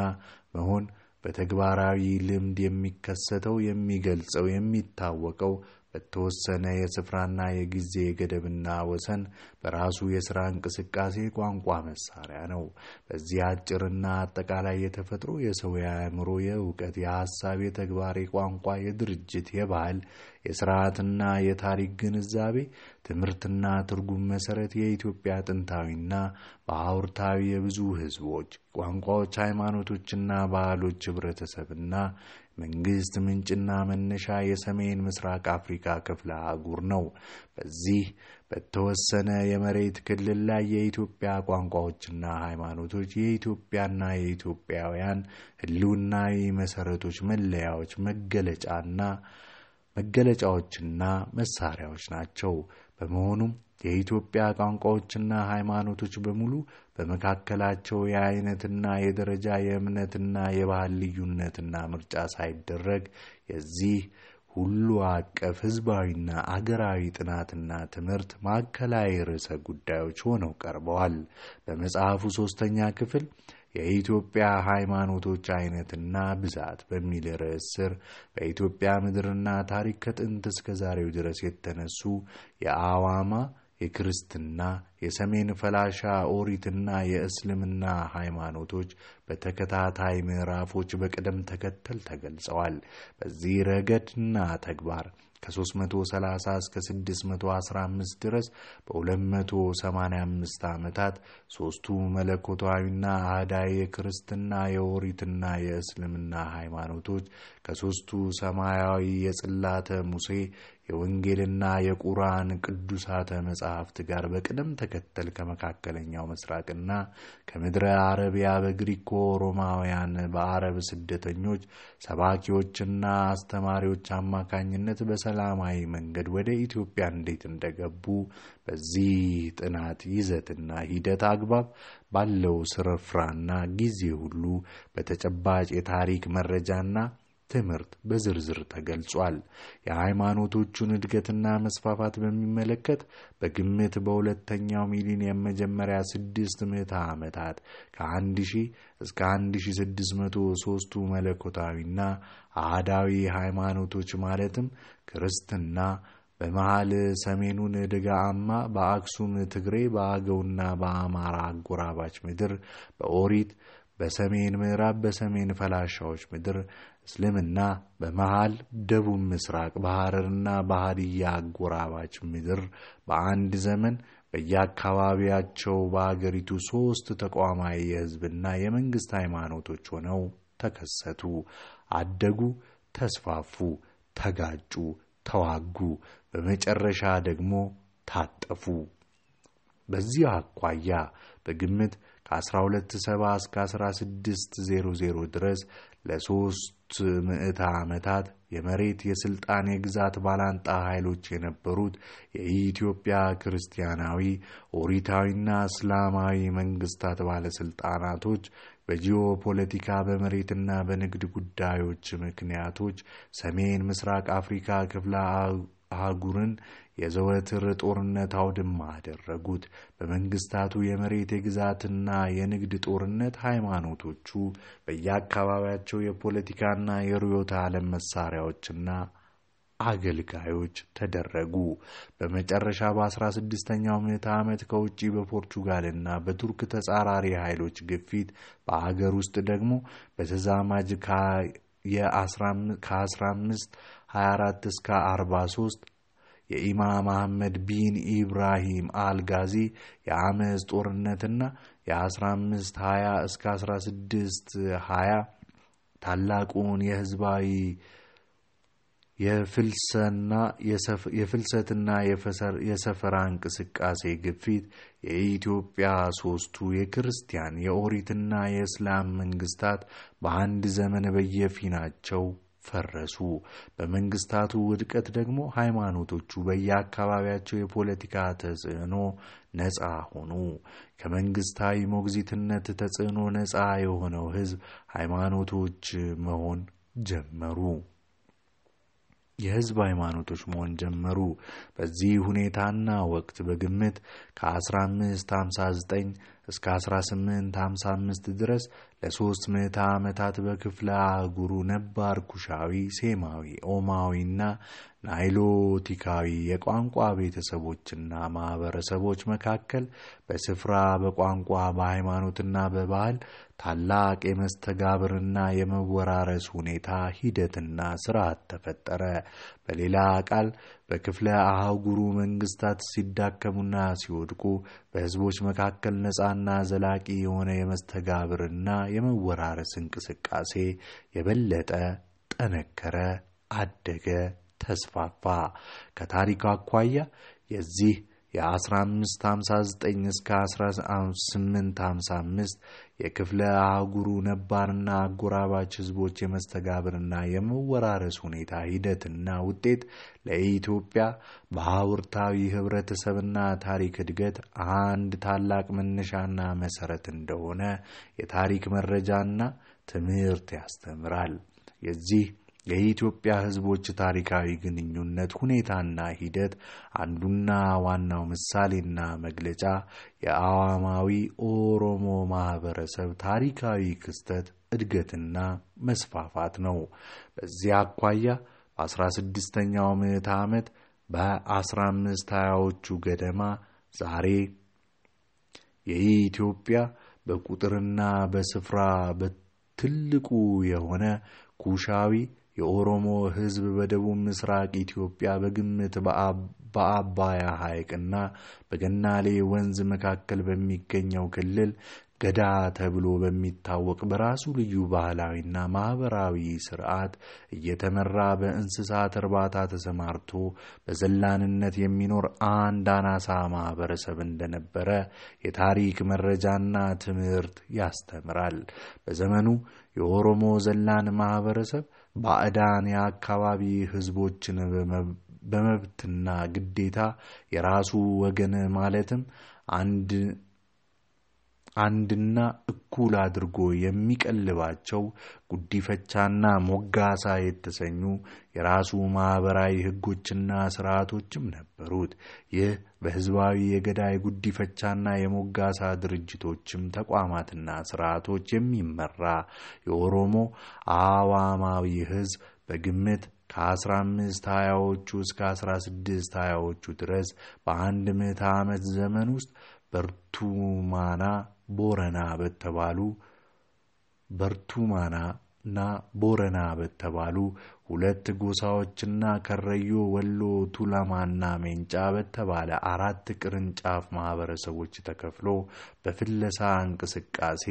[0.54, 0.84] መሆን
[1.24, 5.54] በተግባራዊ ልምድ የሚከሰተው የሚገልጸው የሚታወቀው
[5.94, 9.22] በተወሰነ የስፍራና የጊዜ ገደብና ወሰን
[9.62, 12.62] በራሱ የሥራ እንቅስቃሴ ቋንቋ መሳሪያ ነው።
[13.08, 20.00] በዚህ አጭርና አጠቃላይ የተፈጥሮ የሰው የአእምሮ፣ የእውቀት፣ የሐሳብ፣ የተግባር፣ የቋንቋ፣ የድርጅት፣ የባህል፣
[20.46, 22.56] የሥርዓትና የታሪክ ግንዛቤ
[23.06, 26.12] ትምህርትና ትርጉም መሠረት የኢትዮጵያ ጥንታዊና
[26.66, 31.94] በሐውርታዊ የብዙ ሕዝቦች ቋንቋዎች፣ ሃይማኖቶችና ባህሎች ኅብረተሰብና
[32.60, 37.04] መንግሥት ምንጭና መነሻ የሰሜን ምስራቅ አፍሪካ ክፍለ አህጉር ነው።
[37.56, 38.04] በዚህ
[38.50, 45.20] በተወሰነ የመሬት ክልል ላይ የኢትዮጵያ ቋንቋዎችና ሃይማኖቶች የኢትዮጵያና የኢትዮጵያውያን
[45.62, 49.00] ሕልውናዊ መሠረቶች፣ መለያዎች፣ መገለጫና
[49.96, 51.02] መገለጫዎችና
[51.36, 52.54] መሳሪያዎች ናቸው።
[53.00, 53.52] በመሆኑም
[53.84, 56.54] የኢትዮጵያ ቋንቋዎችና ሃይማኖቶች በሙሉ
[56.96, 63.04] በመካከላቸው የአይነትና የደረጃ የእምነትና የባህል ልዩነትና ምርጫ ሳይደረግ
[63.52, 64.00] የዚህ
[64.52, 71.16] ሁሉ አቀፍ ሕዝባዊና አገራዊ ጥናትና ትምህርት ማዕከላዊ ርዕሰ ጉዳዮች ሆነው ቀርበዋል።
[71.66, 73.24] በመጽሐፉ ሦስተኛ ክፍል
[73.74, 77.92] የኢትዮጵያ ሃይማኖቶች አይነትና ብዛት በሚል ርዕስ ስር
[78.34, 82.00] በኢትዮጵያ ምድርና ታሪክ ከጥንት እስከ ዛሬው ድረስ የተነሱ
[82.64, 83.32] የአዋማ
[83.80, 84.60] የክርስትና፣
[85.02, 86.00] የሰሜን ፈላሻ
[86.34, 88.90] ኦሪትና የእስልምና ሃይማኖቶች
[89.28, 92.76] በተከታታይ ምዕራፎች በቅደም ተከተል ተገልጸዋል።
[93.20, 95.06] በዚህ ረገድና ተግባር
[95.42, 98.46] ከ330 እስከ 615 ድረስ
[98.88, 101.14] በ285 ዓመታት
[101.50, 107.24] ሦስቱ መለኮታዊና አህዳዊ የክርስትና የኦሪትና የእስልምና ሃይማኖቶች
[107.66, 110.28] ከሦስቱ ሰማያዊ የጽላተ ሙሴ
[110.90, 116.90] የወንጌልና የቁርአን ቅዱሳተ መጻሕፍት ጋር በቅደም ተከተል ከመካከለኛው ምስራቅና
[117.50, 119.10] ከምድረ አረቢያ በግሪኮ
[119.42, 121.62] ሮማውያን በአረብ ስደተኞች
[122.06, 128.04] ሰባኪዎችና አስተማሪዎች አማካኝነት በሰላማዊ መንገድ ወደ ኢትዮጵያ እንዴት እንደገቡ
[128.66, 129.14] በዚህ
[129.60, 131.66] ጥናት ይዘትና ሂደት አግባብ
[132.12, 133.50] ባለው ስፍራና
[133.80, 134.44] ጊዜ ሁሉ
[134.94, 136.96] በተጨባጭ የታሪክ መረጃና
[137.50, 139.36] ትምህርት በዝርዝር ተገልጿል።
[139.88, 143.00] የሃይማኖቶቹን እድገትና መስፋፋት በሚመለከት
[143.40, 147.58] በግምት በሁለተኛው ሚሊኒየም መጀመሪያ ስድስት ምዕተ ዓመታት
[147.96, 148.66] ከአንድ ሺህ
[149.00, 152.00] እስከ አንድ ሺህ ስድስት መቶ ሦስቱ መለኮታዊና
[152.62, 154.68] አህዳዊ ሃይማኖቶች ማለትም
[155.10, 155.78] ክርስትና
[156.40, 156.90] በመሃል
[157.22, 162.52] ሰሜኑን ደጋማ በአክሱም ትግሬ፣ በአገውና በአማራ አጎራባች ምድር
[162.98, 163.50] በኦሪት
[163.98, 166.58] በሰሜን ምዕራብ በሰሜን ፈላሻዎች ምድር
[167.10, 167.60] እስልምና
[168.00, 168.52] በመሃል
[168.88, 172.60] ደቡብ ምስራቅ በሐረርና በሃዲያ አጎራባች ምድር
[173.08, 173.94] በአንድ ዘመን
[174.34, 180.20] በየአካባቢያቸው በአገሪቱ ሦስት ተቋማዊ የሕዝብና የመንግሥት ሃይማኖቶች ሆነው
[180.60, 181.22] ተከሰቱ፣
[181.98, 182.40] አደጉ፣
[182.94, 183.54] ተስፋፉ፣
[184.16, 184.74] ተጋጩ፣
[185.26, 185.78] ተዋጉ፣
[186.32, 187.52] በመጨረሻ ደግሞ
[188.08, 188.64] ታጠፉ።
[189.88, 190.90] በዚህ አኳያ
[191.46, 191.94] በግምት
[192.26, 195.60] ከ1270 እስከ 1600 ድረስ
[196.04, 196.94] ለሦስት
[197.26, 201.94] ምዕተ ዓመታት የመሬት የሥልጣን የግዛት ባላንጣ ኃይሎች የነበሩት
[202.38, 204.22] የኢትዮጵያ ክርስቲያናዊ
[204.80, 208.44] ኦሪታዊና እስላማዊ መንግሥታት ባለሥልጣናቶች
[208.88, 212.98] በጂኦፖለቲካ በመሬትና በንግድ ጉዳዮች ምክንያቶች
[213.40, 215.14] ሰሜን ምስራቅ አፍሪካ ክፍለ
[215.90, 216.52] አህጉርን
[217.00, 219.64] የዘወትር ጦርነት አውድማ አደረጉት።
[219.98, 224.28] በመንግስታቱ የመሬት የግዛትና የንግድ ጦርነት ሃይማኖቶቹ
[224.86, 228.88] በየአካባቢያቸው የፖለቲካና የርዕዮተ ዓለም መሳሪያዎችና
[229.80, 231.54] አገልጋዮች ተደረጉ።
[232.18, 238.28] በመጨረሻ በ16ኛው ምዕተ ዓመት ከውጭ በፖርቹጋልና በቱርክ ተጻራሪ ኃይሎች ግፊት
[238.66, 239.72] በአገር ውስጥ ደግሞ
[240.16, 240.90] በተዛማጅ
[244.10, 245.88] ከ1524 እስከ 43
[246.50, 249.54] የኢማም አህመድ ቢን ኢብራሂም አልጋዚ
[250.08, 251.42] የአመፅ ጦርነትና
[251.86, 252.82] የ1520
[253.28, 255.20] እስከ 1620
[256.02, 257.46] ታላቁን የህዝባዊ
[261.14, 261.88] የፍልሰትና
[262.68, 264.64] የሰፈራ እንቅስቃሴ ግፊት
[265.08, 265.88] የኢትዮጵያ
[266.20, 269.82] ሦስቱ የክርስቲያን የኦሪትና የእስላም መንግስታት
[270.22, 272.24] በአንድ ዘመን በየፊናቸው
[272.64, 273.16] ፈረሱ።
[273.76, 278.94] በመንግስታቱ ውድቀት ደግሞ ሃይማኖቶቹ በየአካባቢያቸው የፖለቲካ ተጽዕኖ
[279.54, 280.32] ነፃ ሆኑ።
[281.00, 284.58] ከመንግስታዊ ሞግዚትነት ተጽዕኖ ነፃ የሆነው ህዝብ
[284.96, 285.84] ሃይማኖቶች
[286.26, 286.60] መሆን
[287.08, 287.58] ጀመሩ።
[289.42, 291.18] የህዝብ ሃይማኖቶች መሆን ጀመሩ።
[291.76, 293.96] በዚህ ሁኔታና ወቅት በግምት
[294.40, 296.12] ከ1559
[296.48, 298.64] እስከ 1855 ድረስ
[299.02, 304.40] ለሶስት ምዕተ ዓመታት በክፍለ አህጉሩ ነባር ኩሻዊ፣ ሴማዊ፣ ኦማዊና
[305.04, 309.84] ናይሎቲካዊ የቋንቋ ቤተሰቦችና ማኅበረሰቦች መካከል
[310.28, 310.72] በስፍራ
[311.02, 311.48] በቋንቋ
[311.78, 313.16] በሃይማኖትና በባህል
[313.60, 319.02] ታላቅ የመስተጋብርና የመወራረስ ሁኔታ ሂደትና ስርዓት ተፈጠረ።
[319.64, 319.96] በሌላ
[320.28, 320.48] ቃል
[320.90, 324.42] በክፍለ አህጉሩ መንግስታት ሲዳከሙና ሲወድቁ
[324.92, 330.54] በህዝቦች መካከል ነፃና ዘላቂ የሆነ የመስተጋብርና የመወራረስ እንቅስቃሴ
[331.16, 331.72] የበለጠ
[332.30, 332.96] ጠነከረ፣
[333.56, 334.06] አደገ፣
[334.62, 335.24] ተስፋፋ።
[335.98, 336.98] ከታሪክ አኳያ
[337.50, 337.94] የዚህ
[338.34, 342.60] የ1559 እስከ 1855
[343.00, 349.82] የክፍለ አህጉሩ ነባርና አጎራባች ህዝቦች የመስተጋብርና የመወራረስ ሁኔታ ሂደትና ውጤት
[350.26, 351.04] ለኢትዮጵያ
[351.54, 354.36] በሐውርታዊ ህብረተሰብና ታሪክ እድገት
[354.80, 357.62] አንድ ታላቅ መነሻና መሰረት እንደሆነ
[358.20, 359.40] የታሪክ መረጃና
[359.88, 361.34] ትምህርት ያስተምራል።
[361.82, 362.24] የዚህ
[362.66, 366.52] የኢትዮጵያ ህዝቦች ታሪካዊ ግንኙነት ሁኔታና ሂደት
[367.02, 367.50] አንዱና
[367.84, 369.62] ዋናው ምሳሌና መግለጫ
[370.24, 371.10] የአዋማዊ
[371.48, 375.36] ኦሮሞ ማህበረሰብ ታሪካዊ ክስተት እድገትና
[375.88, 376.78] መስፋፋት ነው።
[377.36, 378.34] በዚህ አኳያ
[378.78, 380.66] በ16ኛው ምዕተ ዓመት
[381.08, 383.40] በ15 ሃያዎቹ ገደማ
[383.94, 384.26] ዛሬ
[385.86, 386.78] የኢትዮጵያ
[387.26, 388.00] በቁጥርና
[388.32, 388.78] በስፍራ
[389.20, 390.28] በትልቁ
[390.70, 391.04] የሆነ
[391.62, 392.12] ኩሻዊ
[392.60, 395.96] የኦሮሞ ህዝብ በደቡብ ምስራቅ ኢትዮጵያ በግምት
[396.74, 398.14] በአባያ ሐይቅና
[398.70, 401.72] በገናሌ ወንዝ መካከል በሚገኘው ክልል
[402.22, 402.40] ገዳ
[402.78, 407.12] ተብሎ በሚታወቅ በራሱ ልዩ ባህላዊና ማኅበራዊ ስርዓት
[407.56, 410.32] እየተመራ በእንስሳት እርባታ ተሰማርቶ
[410.84, 414.88] በዘላንነት የሚኖር አንድ አናሳ ማኅበረሰብ እንደነበረ
[415.46, 418.58] የታሪክ መረጃና ትምህርት ያስተምራል።
[419.04, 419.48] በዘመኑ
[419.96, 424.56] የኦሮሞ ዘላን ማኅበረሰብ ባዕዳን የአካባቢ ህዝቦችን
[425.52, 426.98] በመብትና ግዴታ
[427.54, 427.90] የራሱ
[428.22, 429.22] ወገን ማለትም
[429.74, 430.10] አንድ
[431.80, 432.38] አንድና
[432.72, 435.02] እኩል አድርጎ የሚቀልባቸው
[435.52, 438.02] ጉዲፈቻና ሞጋሳ የተሰኙ
[438.56, 442.12] የራሱ ማኅበራዊ ሕጎችና ስርዓቶችም ነበሩት።
[442.56, 449.22] ይህ በሕዝባዊ የገዳይ ጉዲፈቻና የሞጋሳ ድርጅቶችም ተቋማትና ስርዓቶች የሚመራ
[449.88, 450.34] የኦሮሞ
[451.00, 457.28] አዋማዊ ሕዝብ በግምት ከአስራ አምስት ሀያዎቹ እስከ አስራ ስድስት ሀያዎቹ ድረስ
[457.64, 459.50] በአንድ ምዕተ ዓመት ዘመን ውስጥ
[459.94, 461.22] በርቱማና
[461.76, 462.98] ቦረና በተባሉ
[464.30, 465.16] በርቱማና
[465.64, 465.78] እና
[466.20, 467.36] ቦረና በተባሉ
[467.88, 470.40] ሁለት ጎሳዎችና ከረዮ ወሎ
[470.76, 475.48] ቱለማና ሜንጫ በተባለ አራት ቅርንጫፍ ማህበረሰቦች ተከፍሎ
[476.04, 477.64] በፍለሳ እንቅስቃሴ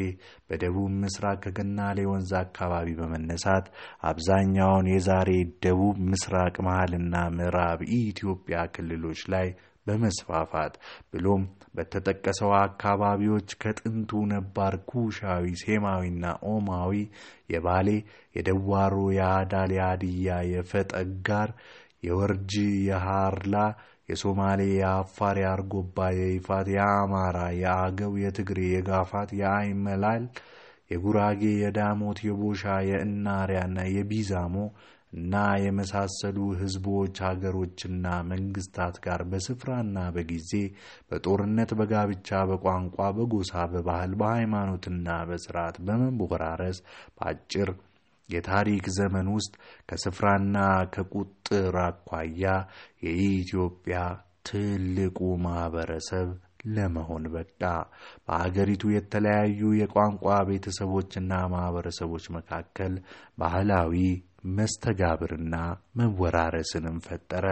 [0.50, 3.68] በደቡብ ምስራቅ ከገናሌ ወንዝ አካባቢ በመነሳት
[4.12, 5.32] አብዛኛውን የዛሬ
[5.66, 9.50] ደቡብ ምስራቅ መሀልና ምዕራብ ኢትዮጵያ ክልሎች ላይ
[9.88, 10.74] በመስፋፋት
[11.12, 11.44] ብሎም
[11.80, 16.94] በተጠቀሰው አካባቢዎች ከጥንቱ ነባር ኩሻዊ፣ ሴማዊና ኦማዊ፣
[17.54, 17.88] የባሌ፣
[18.36, 21.52] የደዋሮ፣ የአዳል፣ የሀዲያ፣ የፈጠጋር፣
[22.04, 22.54] የወርጂ፣
[22.90, 23.56] የሃርላ፣
[24.10, 30.24] የሶማሌ፣ የአፋር፣ የአርጎባ፣ የይፋት፣ የአማራ፣ የአገው፣ የትግሬ፣ የጋፋት፣ የአይመላል፣
[30.92, 34.56] የጉራጌ፣ የዳሞት፣ የቦሻ፣ የእናሪያና የቢዛሞ
[35.14, 40.52] እና የመሳሰሉ ህዝቦች ሀገሮችና መንግስታት ጋር በስፍራና በጊዜ
[41.10, 46.80] በጦርነት፣ በጋብቻ፣ በቋንቋ፣ በጎሳ፣ በባህል፣ በሃይማኖትና በስርዓት በመወራረስ
[47.16, 47.72] በአጭር
[48.30, 49.54] የታሪክ ዘመን ውስጥ
[49.90, 50.58] ከስፍራና
[50.94, 52.44] ከቁጥር አኳያ
[53.06, 54.00] የኢትዮጵያ
[54.50, 56.30] ትልቁ ማህበረሰብ
[56.70, 57.62] ለመሆን በቃ።
[58.26, 62.94] በአገሪቱ የተለያዩ የቋንቋ ቤተሰቦችና ማህበረሰቦች መካከል
[63.38, 63.94] ባህላዊ
[64.58, 65.56] መስተጋብርና
[66.00, 67.46] መወራረስንም ፈጠረ።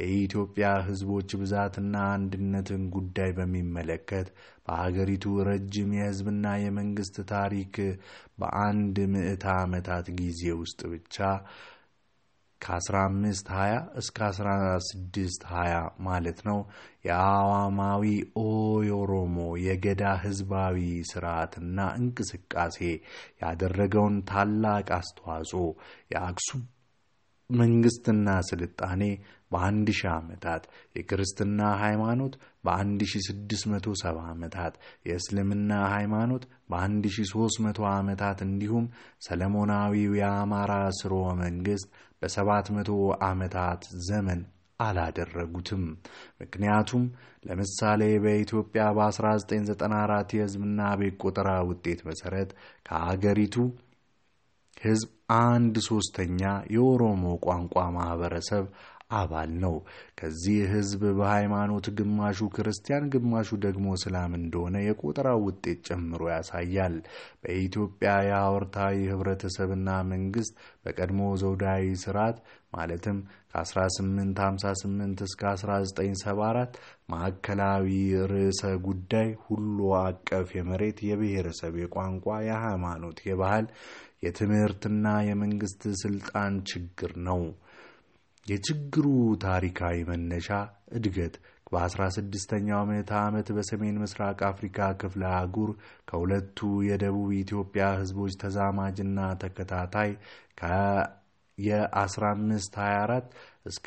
[0.00, 4.28] የኢትዮጵያ ሕዝቦች ብዛትና አንድነትን ጉዳይ በሚመለከት
[4.66, 7.76] በሀገሪቱ ረጅም የሕዝብና የመንግስት ታሪክ
[8.40, 11.16] በአንድ ምዕተ ዓመታት ጊዜ ውስጥ ብቻ
[12.64, 13.62] ከ1520
[14.00, 16.58] እስከ 1620 ማለት ነው።
[17.08, 18.04] የአዋማዊ
[18.42, 20.78] ኦሮሞ የገዳ ህዝባዊ
[21.10, 22.78] ስርዓትና እንቅስቃሴ
[23.44, 25.64] ያደረገውን ታላቅ አስተዋጽኦ
[26.14, 26.62] የአክሱም
[27.50, 29.02] መንግስትና ስልጣኔ
[29.50, 30.62] በአንድ ሺህ ዓመታት
[30.96, 32.34] የክርስትና ሃይማኖት
[32.64, 34.74] በ1670 ዓመታት
[35.08, 38.86] የእስልምና ሃይማኖት በ1300 ዓመታት እንዲሁም
[39.26, 41.22] ሰለሞናዊው የአማራ ስርወ
[42.24, 42.94] መንግስት በ700
[43.26, 44.40] ዓመታት ዘመን
[44.80, 45.82] አላደረጉትም።
[46.40, 47.02] ምክንያቱም
[47.44, 52.50] ለምሳሌ በኢትዮጵያ በ1994 የህዝብና ቤት ቆጠራ ውጤት መሠረት
[52.88, 53.56] ከአገሪቱ
[54.80, 55.10] ህዝብ
[55.42, 56.40] አንድ ሶስተኛ
[56.74, 58.64] የኦሮሞ ቋንቋ ማህበረሰብ
[59.14, 59.74] አባል ነው።
[60.18, 66.96] ከዚህ ህዝብ በሃይማኖት ግማሹ ክርስቲያን፣ ግማሹ ደግሞ እስላም እንደሆነ የቆጠራው ውጤት ጨምሮ ያሳያል።
[67.42, 70.54] በኢትዮጵያ የሐወርታዊ ህብረተሰብና መንግስት
[70.84, 72.38] በቀድሞ ዘውዳዊ ስርዓት
[72.72, 73.18] ማለትም
[73.52, 76.78] ከ1858 እስከ 1974
[77.10, 77.88] ማዕከላዊ
[78.32, 83.68] ርዕሰ ጉዳይ ሁሉ አቀፍ የመሬት፣ የብሔረሰብ፣ የቋንቋ፣ የሃይማኖት፣ የባህል፣
[84.24, 87.40] የትምህርትና የመንግስት ስልጣን ችግር ነው።
[88.46, 89.06] የችግሩ
[89.44, 90.48] ታሪካዊ መነሻ
[90.96, 91.34] እድገት።
[91.72, 95.70] በ16ኛው ምዕተ ዓመት በሰሜን ምስራቅ አፍሪካ ክፍለ አህጉር
[96.08, 100.10] ከሁለቱ የደቡብ ኢትዮጵያ ህዝቦች ተዛማጅና ተከታታይ
[101.58, 103.34] የ1524
[103.64, 103.86] እስከ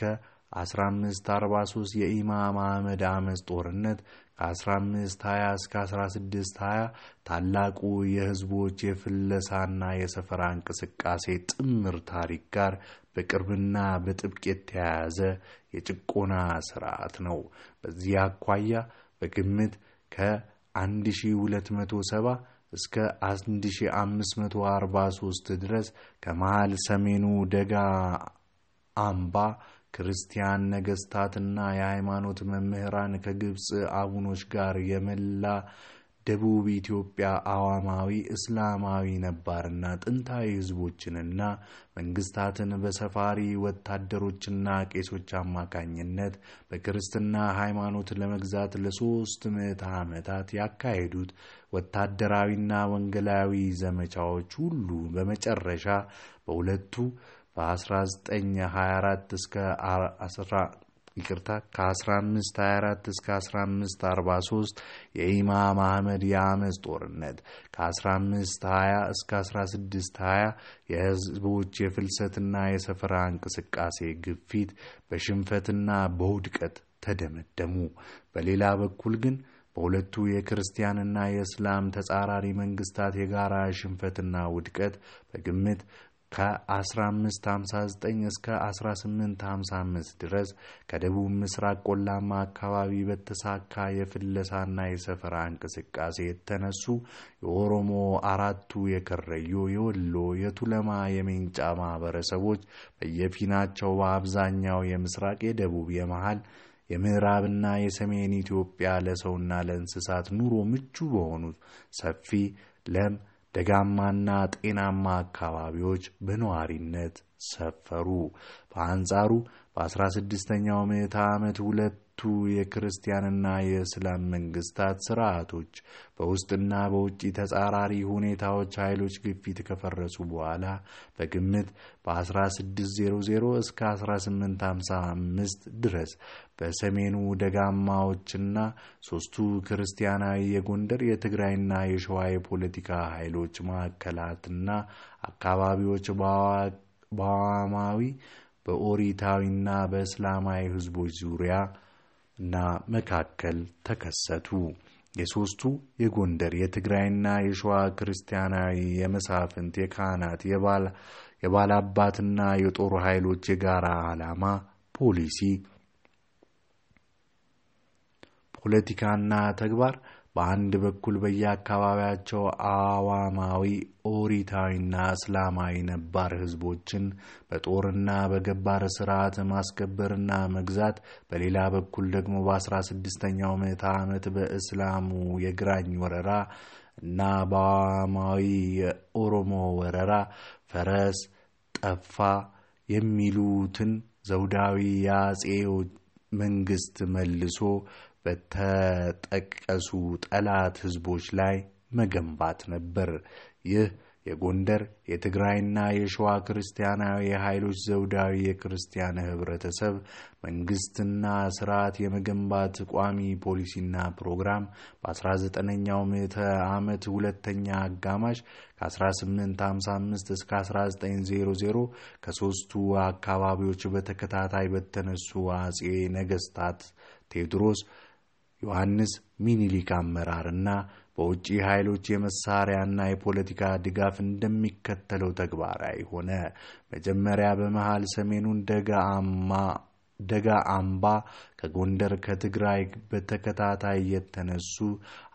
[0.57, 3.99] 1543 የኢማም አህመድ አመፅ ጦርነት
[4.39, 5.21] ከ1520
[5.57, 6.89] እስከ 1620
[7.27, 7.79] ታላቁ
[8.11, 12.73] የህዝቦች የፍለሳና የሰፈራ እንቅስቃሴ ጥምር ታሪክ ጋር
[13.15, 15.17] በቅርብና በጥብቅ የተያያዘ
[15.75, 16.33] የጭቆና
[16.67, 17.39] ስርዓት ነው።
[17.81, 18.73] በዚህ አኳያ
[19.21, 19.73] በግምት
[20.11, 22.35] ከ1270
[22.73, 22.95] እስከ
[23.27, 25.87] 1543 ድረስ
[26.23, 27.73] ከመሃል ሰሜኑ ደጋ
[28.95, 29.35] አምባ
[29.97, 33.67] ክርስቲያን ነገስታትና የሃይማኖት መምህራን ከግብፅ
[33.99, 35.45] አቡኖች ጋር የመላ
[36.27, 41.41] ደቡብ ኢትዮጵያ አዋማዊ እስላማዊ ነባርና ጥንታዊ ህዝቦችንና
[41.97, 46.33] መንግስታትን በሰፋሪ ወታደሮችና ቄሶች አማካኝነት
[46.69, 51.31] በክርስትና ሃይማኖት ለመግዛት ለሶስት ምዕተ ዓመታት ያካሄዱት
[51.77, 55.87] ወታደራዊና ወንጌላዊ ዘመቻዎች ሁሉ በመጨረሻ
[56.45, 56.93] በሁለቱ
[57.57, 59.55] በ1924 እስከ
[61.17, 64.81] ይቅርታ ከ1524 እስከ 1543
[65.19, 67.37] የኢማም አህመድ የአመፅ ጦርነት
[67.75, 68.67] ከ1520
[69.15, 70.51] እስከ 1620
[70.91, 74.71] የህዝቦች የፍልሰትና የሰፈራ እንቅስቃሴ ግፊት
[75.09, 75.89] በሽንፈትና
[76.19, 77.75] በውድቀት ተደመደሙ።
[78.33, 79.35] በሌላ በኩል ግን
[79.75, 84.95] በሁለቱ የክርስቲያንና የእስላም ተጻራሪ መንግስታት የጋራ ሽንፈትና ውድቀት
[85.29, 85.81] በግምት
[86.31, 87.95] ከ1559
[88.29, 90.49] እስከ 1855 ድረስ
[90.89, 96.83] ከደቡብ ምስራቅ ቆላማ አካባቢ በተሳካ የፍለሳና የሰፈራ እንቅስቃሴ የተነሱ
[97.43, 97.91] የኦሮሞ
[98.31, 102.61] አራቱ የከረዮ፣ የወሎ፣ የቱለማ፣ የሜንጫ ማህበረሰቦች
[102.99, 106.41] በየፊናቸው በአብዛኛው የምስራቅ፣ የደቡብ፣ የመሃል
[106.89, 111.43] የምዕራብና የሰሜን ኢትዮጵያ ለሰውና ለእንስሳት ኑሮ ምቹ በሆኑ
[111.97, 112.29] ሰፊ
[112.87, 113.15] ለም
[113.57, 117.15] ደጋማና ጤናማ አካባቢዎች በነዋሪነት
[117.47, 118.07] ሰፈሩ።
[118.71, 119.31] በአንጻሩ
[119.75, 122.21] በ16ኛው ምዕተ ዓመት የሁለቱ
[122.53, 125.71] የክርስቲያንና የእስላም መንግስታት ስርዓቶች
[126.17, 130.65] በውስጥና በውጭ ተጻራሪ ሁኔታዎች ኃይሎች ግፊት ከፈረሱ በኋላ
[131.17, 131.69] በግምት
[132.07, 136.13] በ1600 እስከ 1855 ድረስ
[136.59, 138.57] በሰሜኑ ደጋማዎችና
[139.07, 139.35] ሦስቱ
[139.67, 144.69] ክርስቲያናዊ የጎንደር የትግራይና የሸዋ የፖለቲካ ኃይሎች ማዕከላትና
[145.29, 146.07] አካባቢዎች
[147.11, 148.01] በአዋማዊ
[148.65, 151.55] በኦሪታዊና በእስላማዊ ህዝቦች ዙሪያ
[152.37, 152.55] እና
[152.93, 154.49] መካከል ተከሰቱ።
[155.13, 155.61] የሦስቱ
[156.01, 160.41] የጎንደር የትግራይና የሸዋ ክርስቲያናዊ የመሳፍንት፣ የካህናት፣
[161.43, 164.43] የባላባትና የጦር ኃይሎች የጋራ ዓላማ፣
[164.95, 165.39] ፖሊሲ፣
[168.67, 169.95] ፖለቲካና ተግባር
[170.35, 172.41] በአንድ በኩል በየአካባቢያቸው
[172.71, 173.63] አዋማዊ
[174.09, 177.05] ኦሪታዊና እስላማዊ ነባር ህዝቦችን
[177.49, 180.97] በጦርና በገባር ስርዓት ማስከበርና መግዛት፣
[181.29, 185.09] በሌላ በኩል ደግሞ በ16ኛው ምዕተ ዓመት በእስላሙ
[185.45, 186.29] የግራኝ ወረራ
[187.03, 188.43] እና በአዋማዊ
[188.81, 190.13] የኦሮሞ ወረራ
[190.73, 191.19] ፈረስ
[191.75, 192.17] ጠፋ
[192.89, 193.91] የሚሉትን
[194.29, 195.43] ዘውዳዊ የአጼ
[196.37, 197.59] መንግስት መልሶ
[198.27, 199.89] በተጠቀሱ
[200.27, 201.57] ጠላት ህዝቦች ላይ
[201.93, 203.09] መገንባት ነበር።
[203.69, 203.87] ይህ
[204.25, 209.95] የጎንደር የትግራይና የሸዋ ክርስቲያናዊ ኃይሎች ዘውዳዊ የክርስቲያን ህብረተሰብ
[210.43, 211.25] መንግስትና
[211.57, 214.63] ስርዓት የመገንባት ቋሚ ፖሊሲና ፕሮግራም
[215.03, 216.37] በ19ኛው ምዕተ
[216.69, 218.39] ዓመት ሁለተኛ አጋማሽ
[218.79, 221.85] ከ1855 እስከ 1900
[222.25, 222.73] ከሦስቱ
[223.05, 225.81] አካባቢዎች በተከታታይ በተነሱ አጼ
[226.17, 226.81] ነገስታት
[227.31, 227.79] ቴዎድሮስ
[228.61, 229.11] ዮሐንስ
[229.45, 230.69] ሚኒሊክ አመራርና
[231.17, 236.29] በውጭ ኃይሎች የመሳሪያና የፖለቲካ ድጋፍ እንደሚከተለው ተግባራዊ ሆነ።
[236.93, 238.59] መጀመሪያ በመሃል ሰሜኑን
[240.19, 241.03] ደጋ አምባ
[241.59, 244.75] ከጎንደር ከትግራይ በተከታታይ የተነሱ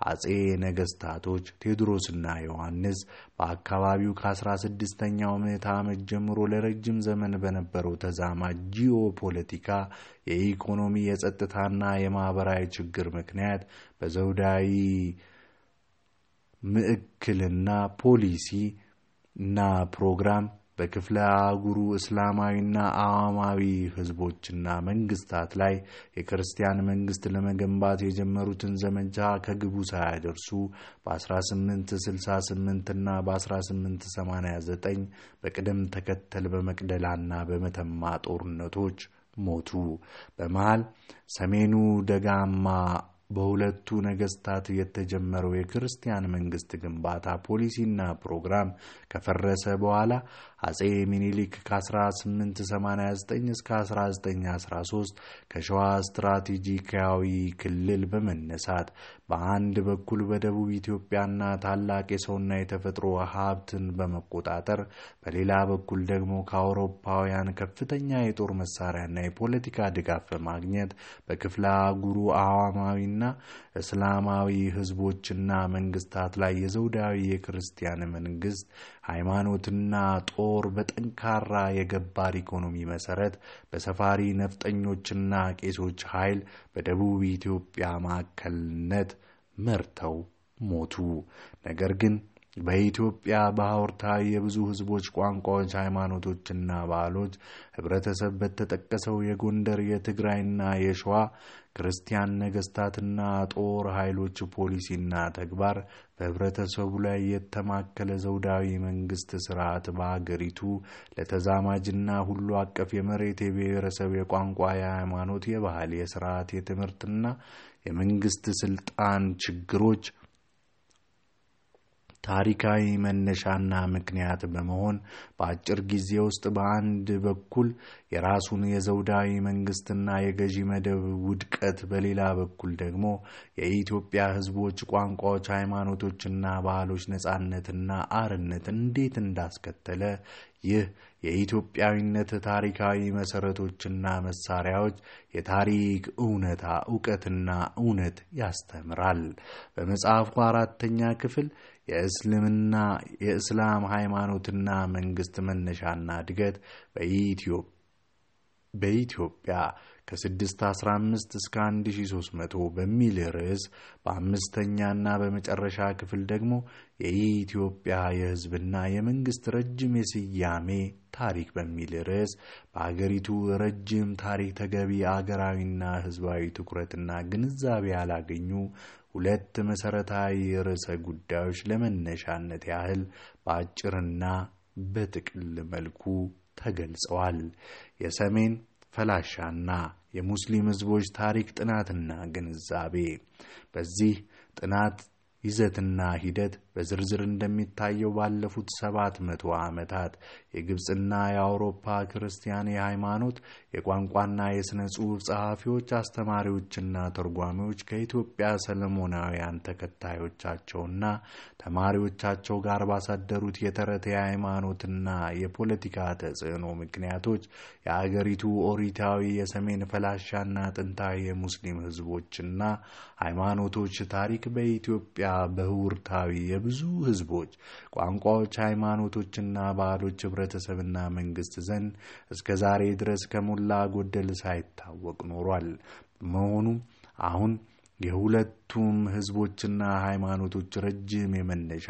[0.06, 0.24] አጼ
[0.64, 2.98] ነገስታቶች ቴዎድሮስና ዮሐንስ
[3.36, 9.68] በአካባቢው ከ16ኛው ምዕተ ዓመት ጀምሮ ለረጅም ዘመን በነበረው ተዛማጅ ጂኦ ፖለቲካ፣
[10.30, 13.62] የኢኮኖሚ፣ የጸጥታና የማኅበራዊ ችግር ምክንያት
[14.00, 14.68] በዘውዳዊ
[16.62, 17.68] ምዕክልና
[18.02, 18.48] ፖሊሲ
[19.36, 19.58] እና
[19.94, 20.44] ፕሮግራም
[20.78, 23.60] በክፍለ አህጉሩ እስላማዊና አዋማዊ
[23.96, 25.74] ህዝቦችና መንግስታት ላይ
[26.16, 30.48] የክርስቲያን መንግስት ለመገንባት የጀመሩትን ዘመቻ ከግቡ ሳያደርሱ
[31.06, 35.02] በ1868 እና በ1889
[35.42, 38.98] በቅደም ተከተል በመቅደላና በመተማ ጦርነቶች
[39.40, 39.70] ሞቱ።
[40.38, 40.82] በመሃል
[41.36, 41.74] ሰሜኑ
[42.08, 42.66] ደጋማ
[43.34, 48.70] በሁለቱ ነገስታት የተጀመረው የክርስቲያን መንግስት ግንባታ ፖሊሲና ፕሮግራም
[49.12, 50.12] ከፈረሰ በኋላ
[50.66, 50.80] አጼ
[51.12, 55.22] ሚኒሊክ ከ1889 እስከ 1913
[55.52, 57.24] ከሸዋ ስትራቴጂካዊ
[57.62, 58.88] ክልል በመነሳት
[59.28, 64.80] በአንድ በኩል በደቡብ ኢትዮጵያና ታላቅ የሰውና የተፈጥሮ ሀብትን በመቆጣጠር
[65.22, 70.92] በሌላ በኩል ደግሞ ከአውሮፓውያን ከፍተኛ የጦር መሳሪያና የፖለቲካ ድጋፍ በማግኘት
[71.28, 73.21] በክፍለ አህጉሩ አዋማዊና
[73.80, 78.66] እስላማዊ ህዝቦችና መንግስታት ላይ የዘውዳዊ የክርስቲያን መንግስት
[79.08, 79.94] ሃይማኖትና
[80.32, 83.36] ጦር በጠንካራ የገባር ኢኮኖሚ መሰረት
[83.72, 86.40] በሰፋሪ ነፍጠኞችና ቄሶች ኃይል
[86.74, 89.12] በደቡብ ኢትዮጵያ ማዕከልነት
[89.58, 90.16] መርተው
[90.64, 90.94] ሞቱ።
[91.66, 92.14] ነገር ግን
[92.56, 97.34] በኢትዮጵያ በሐውርታዊ የብዙ ህዝቦች፣ ቋንቋዎች፣ ሃይማኖቶችና ባህሎች
[97.76, 101.14] ህብረተሰብ በተጠቀሰው የጎንደር የትግራይና የሸዋ
[101.76, 103.20] ክርስቲያን ነገስታትና
[103.54, 105.76] ጦር ኃይሎች ፖሊሲና ተግባር
[106.16, 110.60] በህብረተሰቡ ላይ የተማከለ ዘውዳዊ መንግስት ስርዓት በአገሪቱ
[111.16, 117.24] ለተዛማጅና ሁሉ አቀፍ የመሬት፣ የብሔረሰብ፣ የቋንቋ፣ የሃይማኖት፣ የባህል፣ የስርዓት፣ የትምህርትና
[117.86, 120.04] የመንግስት ስልጣን ችግሮች
[122.24, 124.96] ታሪካዊ መነሻና ምክንያት በመሆን
[125.36, 127.68] በአጭር ጊዜ ውስጥ በአንድ በኩል
[128.12, 133.04] የራሱን የዘውዳዊ መንግስትና የገዢ መደብ ውድቀት፣ በሌላ በኩል ደግሞ
[133.60, 140.04] የኢትዮጵያ ህዝቦች፣ ቋንቋዎች፣ ሃይማኖቶችና ባህሎች ነጻነትና አርነት እንዴት እንዳስከተለ
[140.64, 140.84] ይህ
[141.22, 144.96] የኢትዮጵያዊነት ታሪካዊ መሰረቶችና መሳሪያዎች
[145.34, 147.50] የታሪክ እውነታ እውቀትና
[147.80, 149.22] እውነት ያስተምራል።
[149.76, 151.48] በመጽሐፉ አራተኛ ክፍል
[151.88, 152.74] የእስልምና
[153.24, 156.58] የእስላም ሃይማኖትና መንግስት መነሻና እድገት
[156.96, 157.68] በኢትዮጵያ
[158.74, 159.54] በኢትዮጵያ
[160.08, 163.64] ከ615 እስከ 1300 በሚል ርዕስ
[164.04, 166.52] በአምስተኛና በመጨረሻ ክፍል ደግሞ
[167.04, 170.70] የኢትዮጵያ የሕዝብና የመንግሥት ረጅም የስያሜ
[171.18, 172.32] ታሪክ በሚል ርዕስ
[172.72, 173.28] በአገሪቱ
[173.62, 178.50] ረጅም ታሪክ ተገቢ አገራዊና ሕዝባዊ ትኩረትና ግንዛቤ ያላገኙ
[179.14, 180.36] ሁለት መሠረታዊ
[180.66, 183.02] ርዕሰ ጉዳዮች ለመነሻነት ያህል
[183.44, 184.24] በአጭርና
[184.92, 185.42] በጥቅል
[185.72, 186.02] መልኩ
[186.60, 187.38] ተገልጸዋል።
[188.02, 188.54] የሰሜን
[188.94, 189.70] ፈላሻና
[190.16, 192.96] የሙስሊም ሕዝቦች ታሪክ ጥናትና ግንዛቤ።
[193.74, 194.14] በዚህ
[194.56, 194.98] ጥናት
[195.44, 200.12] ይዘትና ሂደት በዝርዝር እንደሚታየው ባለፉት ሰባት መቶ ዓመታት
[200.54, 203.36] የግብፅና የአውሮፓ ክርስቲያን የሃይማኖት
[203.76, 211.04] የቋንቋና የሥነ ጽሑፍ ጸሐፊዎች፣ አስተማሪዎችና ተርጓሚዎች ከኢትዮጵያ ሰለሞናውያን ተከታዮቻቸውና
[211.62, 215.08] ተማሪዎቻቸው ጋር ባሳደሩት የተረት የሃይማኖትና
[215.40, 217.44] የፖለቲካ ተጽዕኖ ምክንያቶች
[217.86, 222.60] የአገሪቱ ኦሪታዊ የሰሜን ፈላሻና ጥንታዊ የሙስሊም ሕዝቦችና
[223.22, 227.52] ሃይማኖቶች ታሪክ በኢትዮጵያ በህውርታዊ የብዙ ህዝቦች፣
[227.96, 231.92] ቋንቋዎች፣ ሃይማኖቶችና ባህሎች ህብረተሰብና መንግስት ዘንድ
[232.30, 235.68] እስከ ዛሬ ድረስ ከሞላ ጎደል ሳይታወቅ ኖሯል።
[236.20, 236.78] በመሆኑም
[237.26, 237.52] አሁን
[238.00, 241.88] የሁለቱም ህዝቦችና ሃይማኖቶች ረጅም የመነሻ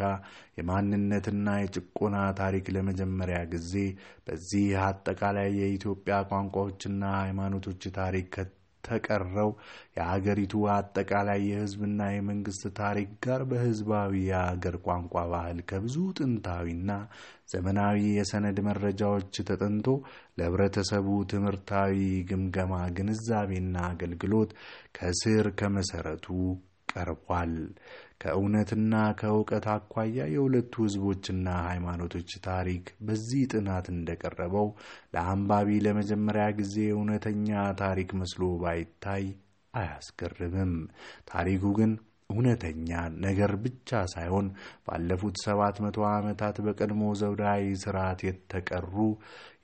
[0.59, 3.73] የማንነትና የጭቆና ታሪክ ለመጀመሪያ ጊዜ
[4.27, 8.33] በዚህ አጠቃላይ የኢትዮጵያ ቋንቋዎችና ሃይማኖቶች ታሪክ
[8.85, 9.49] ተቀረው
[9.97, 16.91] የሀገሪቱ አጠቃላይ የህዝብና የመንግስት ታሪክ ጋር በህዝባዊ የሀገር ቋንቋ ባህል ከብዙ ጥንታዊና
[17.53, 19.87] ዘመናዊ የሰነድ መረጃዎች ተጠንቶ
[20.37, 21.97] ለህብረተሰቡ ትምህርታዊ
[22.29, 24.51] ግምገማ፣ ግንዛቤና አገልግሎት
[24.97, 26.27] ከስር ከመሰረቱ
[26.93, 27.53] ቀርቧል።
[28.23, 34.67] ከእውነትና ከእውቀት አኳያ የሁለቱ ህዝቦችና ሃይማኖቶች ታሪክ በዚህ ጥናት እንደቀረበው
[35.15, 37.49] ለአንባቢ ለመጀመሪያ ጊዜ እውነተኛ
[37.81, 39.25] ታሪክ መስሎ ባይታይ
[39.73, 40.73] አያስገርምም።
[41.29, 41.91] ታሪኩ ግን
[42.33, 42.89] እውነተኛ
[43.25, 44.47] ነገር ብቻ ሳይሆን
[44.87, 48.93] ባለፉት ሰባት መቶ ዓመታት በቀድሞ ዘውዳዊ ስርዓት የተቀሩ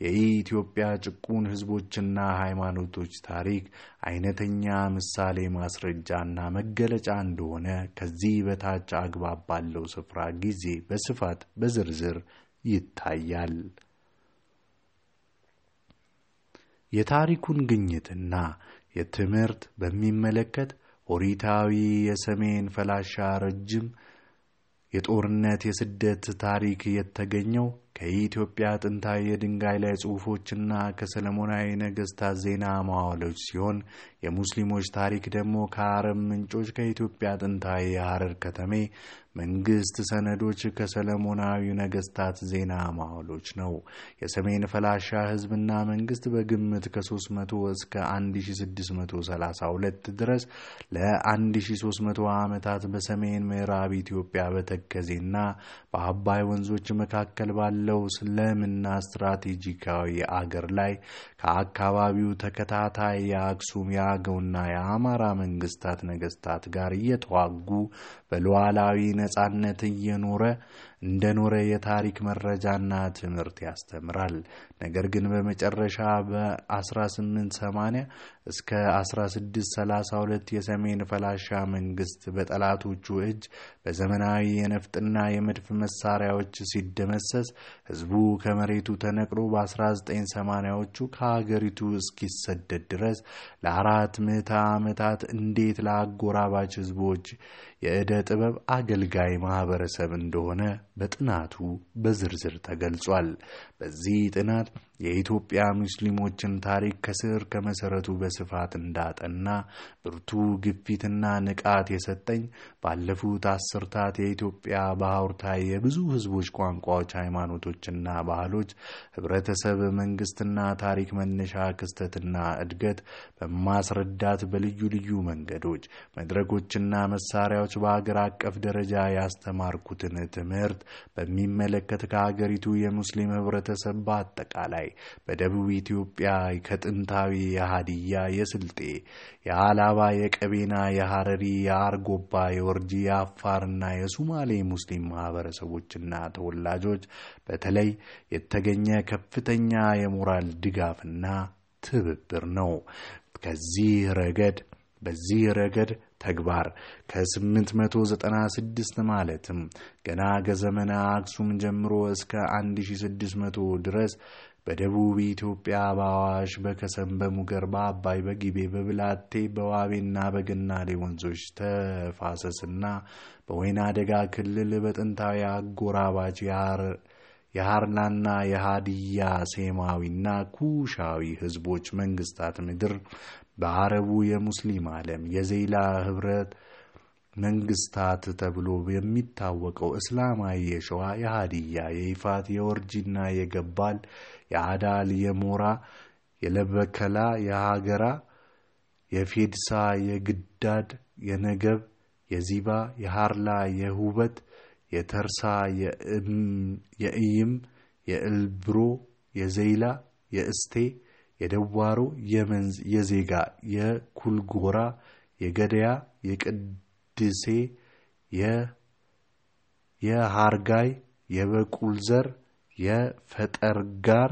[0.03, 3.65] የኢትዮጵያ ጭቁን ህዝቦችና ሃይማኖቶች ታሪክ
[4.09, 4.65] አይነተኛ
[4.95, 7.67] ምሳሌ ማስረጃና መገለጫ እንደሆነ
[7.97, 12.19] ከዚህ በታች አግባብ ባለው ስፍራ ጊዜ በስፋት በዝርዝር
[12.65, 13.55] ይታያል።
[16.93, 18.33] የታሪኩን ግኝትና
[18.95, 20.69] የትምህርት በሚመለከት
[21.09, 21.73] ኦሪታዊ
[22.07, 23.87] የሰሜን ፈላሻ ረጅም
[24.93, 33.77] የጦርነት የስደት ታሪክ የተገኘው ከኢትዮጵያ ጥንታዊ የድንጋይ ላይ ጽሑፎችና ከሰለሞናዊ ነገሥታት ዜና መዋዕሎች ሲሆን
[34.23, 38.73] የሙስሊሞች ታሪክ ደግሞ ከአረብ ምንጮች፣ ከኢትዮጵያ ጥንታዊ የሐረር ከተሜ
[39.39, 43.71] መንግስት ሰነዶች፣ ከሰለሞናዊ ነገሥታት ዜና መዋዕሎች ነው።
[44.21, 50.43] የሰሜን ፈላሻ ህዝብና መንግስት በግምት ከ300 እስከ 1632 ድረስ
[50.95, 55.35] ለ1300 ዓመታት በሰሜን ምዕራብ ኢትዮጵያ በተከዜና
[55.93, 60.09] በአባይ ወንዞች መካከል ባለው ስለምና ስትራቴጂካዊ
[60.39, 60.91] አገር ላይ
[61.41, 67.69] ከአካባቢው ተከታታይ የአክሱም የአገውና የአማራ መንግስታት ነገስታት ጋር እየተዋጉ
[68.31, 70.43] በሉዓላዊ ነጻነት እየኖረ
[71.01, 74.35] እንደኖረ የታሪክ መረጃና ትምህርት ያስተምራል።
[74.83, 75.97] ነገር ግን በመጨረሻ
[76.29, 78.01] በ1880
[78.49, 83.41] እስከ 1632 የሰሜን ፈላሻ መንግስት በጠላቶቹ እጅ
[83.83, 87.49] በዘመናዊ የነፍጥና የመድፍ መሳሪያዎች ሲደመሰስ
[87.89, 93.19] ህዝቡ ከመሬቱ ተነቅሎ በ1980ዎቹ ከሀገሪቱ እስኪሰደድ ድረስ
[93.63, 97.25] ለአራት ምዕተ ዓመታት እንዴት ለአጎራባች ህዝቦች
[97.83, 100.61] የዕደ ጥበብ አገልጋይ ማህበረሰብ እንደሆነ
[100.99, 101.55] በጥናቱ
[101.95, 103.29] በዝርዝር ተገልጿል።
[103.81, 104.69] በዚህ ጥናት
[104.99, 109.47] የኢትዮጵያ ሙስሊሞችን ታሪክ ከስር ከመሰረቱ በስፋት እንዳጠና
[110.03, 110.31] ብርቱ
[110.63, 112.41] ግፊትና ንቃት የሰጠኝ
[112.83, 118.71] ባለፉት አስርታት የኢትዮጵያ በሐውርታዊ የብዙ ህዝቦች ቋንቋዎች፣ ሃይማኖቶችና ባህሎች
[119.17, 122.99] ህብረተሰብ፣ መንግስትና ታሪክ መነሻ ክስተትና እድገት
[123.39, 125.83] በማስረዳት በልዩ ልዩ መንገዶች፣
[126.19, 130.81] መድረኮችና መሳሪያዎች በሀገር አቀፍ ደረጃ ያስተማርኩትን ትምህርት
[131.15, 133.33] በሚመለከት ከሀገሪቱ የሙስሊም
[133.69, 134.87] ህብረተሰብ በአጠቃላይ
[135.25, 136.29] በደቡብ ኢትዮጵያ
[136.67, 138.79] ከጥንታዊ የሀዲያ፣ የስልጤ፣
[139.47, 147.03] የአላባ፣ የቀቤና፣ የሐረሪ፣ የአርጎባ፣ የወርጂ፣ የአፋርና የሱማሌ ሙስሊም ማህበረሰቦችና ተወላጆች
[147.47, 147.89] በተለይ
[148.35, 151.25] የተገኘ ከፍተኛ የሞራል ድጋፍና
[151.83, 152.73] ትብብር ነው።
[153.39, 154.57] ከዚህ ረገድ
[155.01, 155.91] በዚህ ረገድ
[156.21, 156.67] ተግባር
[157.11, 159.59] ከ896 ማለትም
[160.07, 164.13] ገና ከዘመነ አክሱም ጀምሮ እስከ 1600 ድረስ
[164.65, 172.83] በደቡብ ኢትዮጵያ በአዋሽ፣ በከሰም፣ በሙገር፣ በአባይ፣ በጊቤ፣ በብላቴ፣ በዋቤና በገናሌ ወንዞች ተፋሰስና
[173.47, 176.39] በወይና ደጋ ክልል በጥንታዊ አጎራባች
[177.55, 182.93] የሃርላና የሃዲያ ሴማዊና ኩሻዊ ህዝቦች መንግስታት ምድር
[183.59, 186.51] በአረቡ የሙስሊም ዓለም የዜላ ህብረት
[187.35, 193.97] መንግስታት ተብሎ የሚታወቀው እስላማዊ የሸዋ፣ የሃዲያ፣ የይፋት፣ የወርጂና የገባል፣
[194.53, 195.63] የአዳል፣ የሞራ፣
[196.41, 198.03] የለበከላ፣ የሀገራ፣
[199.11, 199.69] የፌድሳ፣
[200.07, 200.89] የግዳድ፣
[201.27, 201.79] የነገብ፣
[202.31, 202.69] የዚባ፣
[203.03, 203.47] የሃርላ፣
[203.79, 204.35] የሁበት፣
[204.91, 205.41] የተርሳ፣
[207.03, 207.51] የእይም፣
[208.07, 208.77] የእልብሮ፣
[209.35, 209.83] የዘይላ፣
[210.31, 210.75] የእስቴ፣
[211.39, 211.99] የደዋሮ፣
[212.31, 213.31] የመንዝ፣ የዜጋ፣
[213.73, 214.77] የኩልጎራ፣
[215.41, 215.89] የገደያ፣
[216.29, 217.43] የቅድሴ፣
[220.01, 220.89] የሃርጋይ፣
[221.29, 222.27] የበቁልዘር፣
[222.77, 224.31] የፈጠርጋር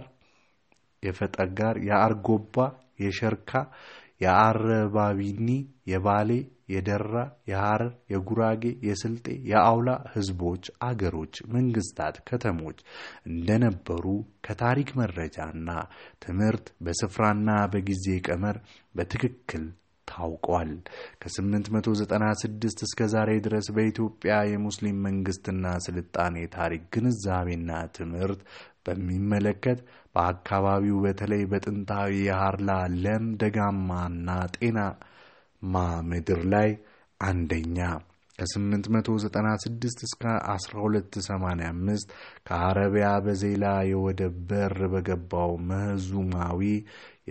[1.03, 2.55] የፈጠጋር፣ የአርጎባ፣
[2.99, 3.51] የሸርካ፣
[4.21, 5.47] የአረባቢኒ፣
[5.87, 6.29] የባሌ፣
[6.69, 7.13] የደራ፣
[7.49, 12.79] የሐረር፣ የጉራጌ፣ የስልጤ፣ የአውላ ህዝቦች፣ አገሮች፣ መንግስታት፣ ከተሞች
[13.31, 14.05] እንደነበሩ
[14.47, 15.69] ከታሪክ መረጃና
[16.25, 18.57] ትምህርት በስፍራና በጊዜ ቀመር
[18.95, 19.65] በትክክል
[20.07, 20.69] ታውቋል።
[21.21, 28.41] ከ896 እስከ ዛሬ ድረስ በኢትዮጵያ የሙስሊም መንግስትና ስልጣኔ ታሪክ ግንዛቤና ትምህርት
[28.85, 29.79] በሚመለከት
[30.15, 32.71] በአካባቢው በተለይ በጥንታዊ የሃርላ
[33.03, 34.29] ለም ደጋማና
[35.61, 35.77] ጤናማ
[36.09, 36.69] ምድር ላይ
[37.19, 37.77] አንደኛ።
[38.39, 42.11] ከ896 እስከ 1285
[42.47, 46.59] ከአረቢያ በዜላ የወደብ በር በገባው መህዙማዊ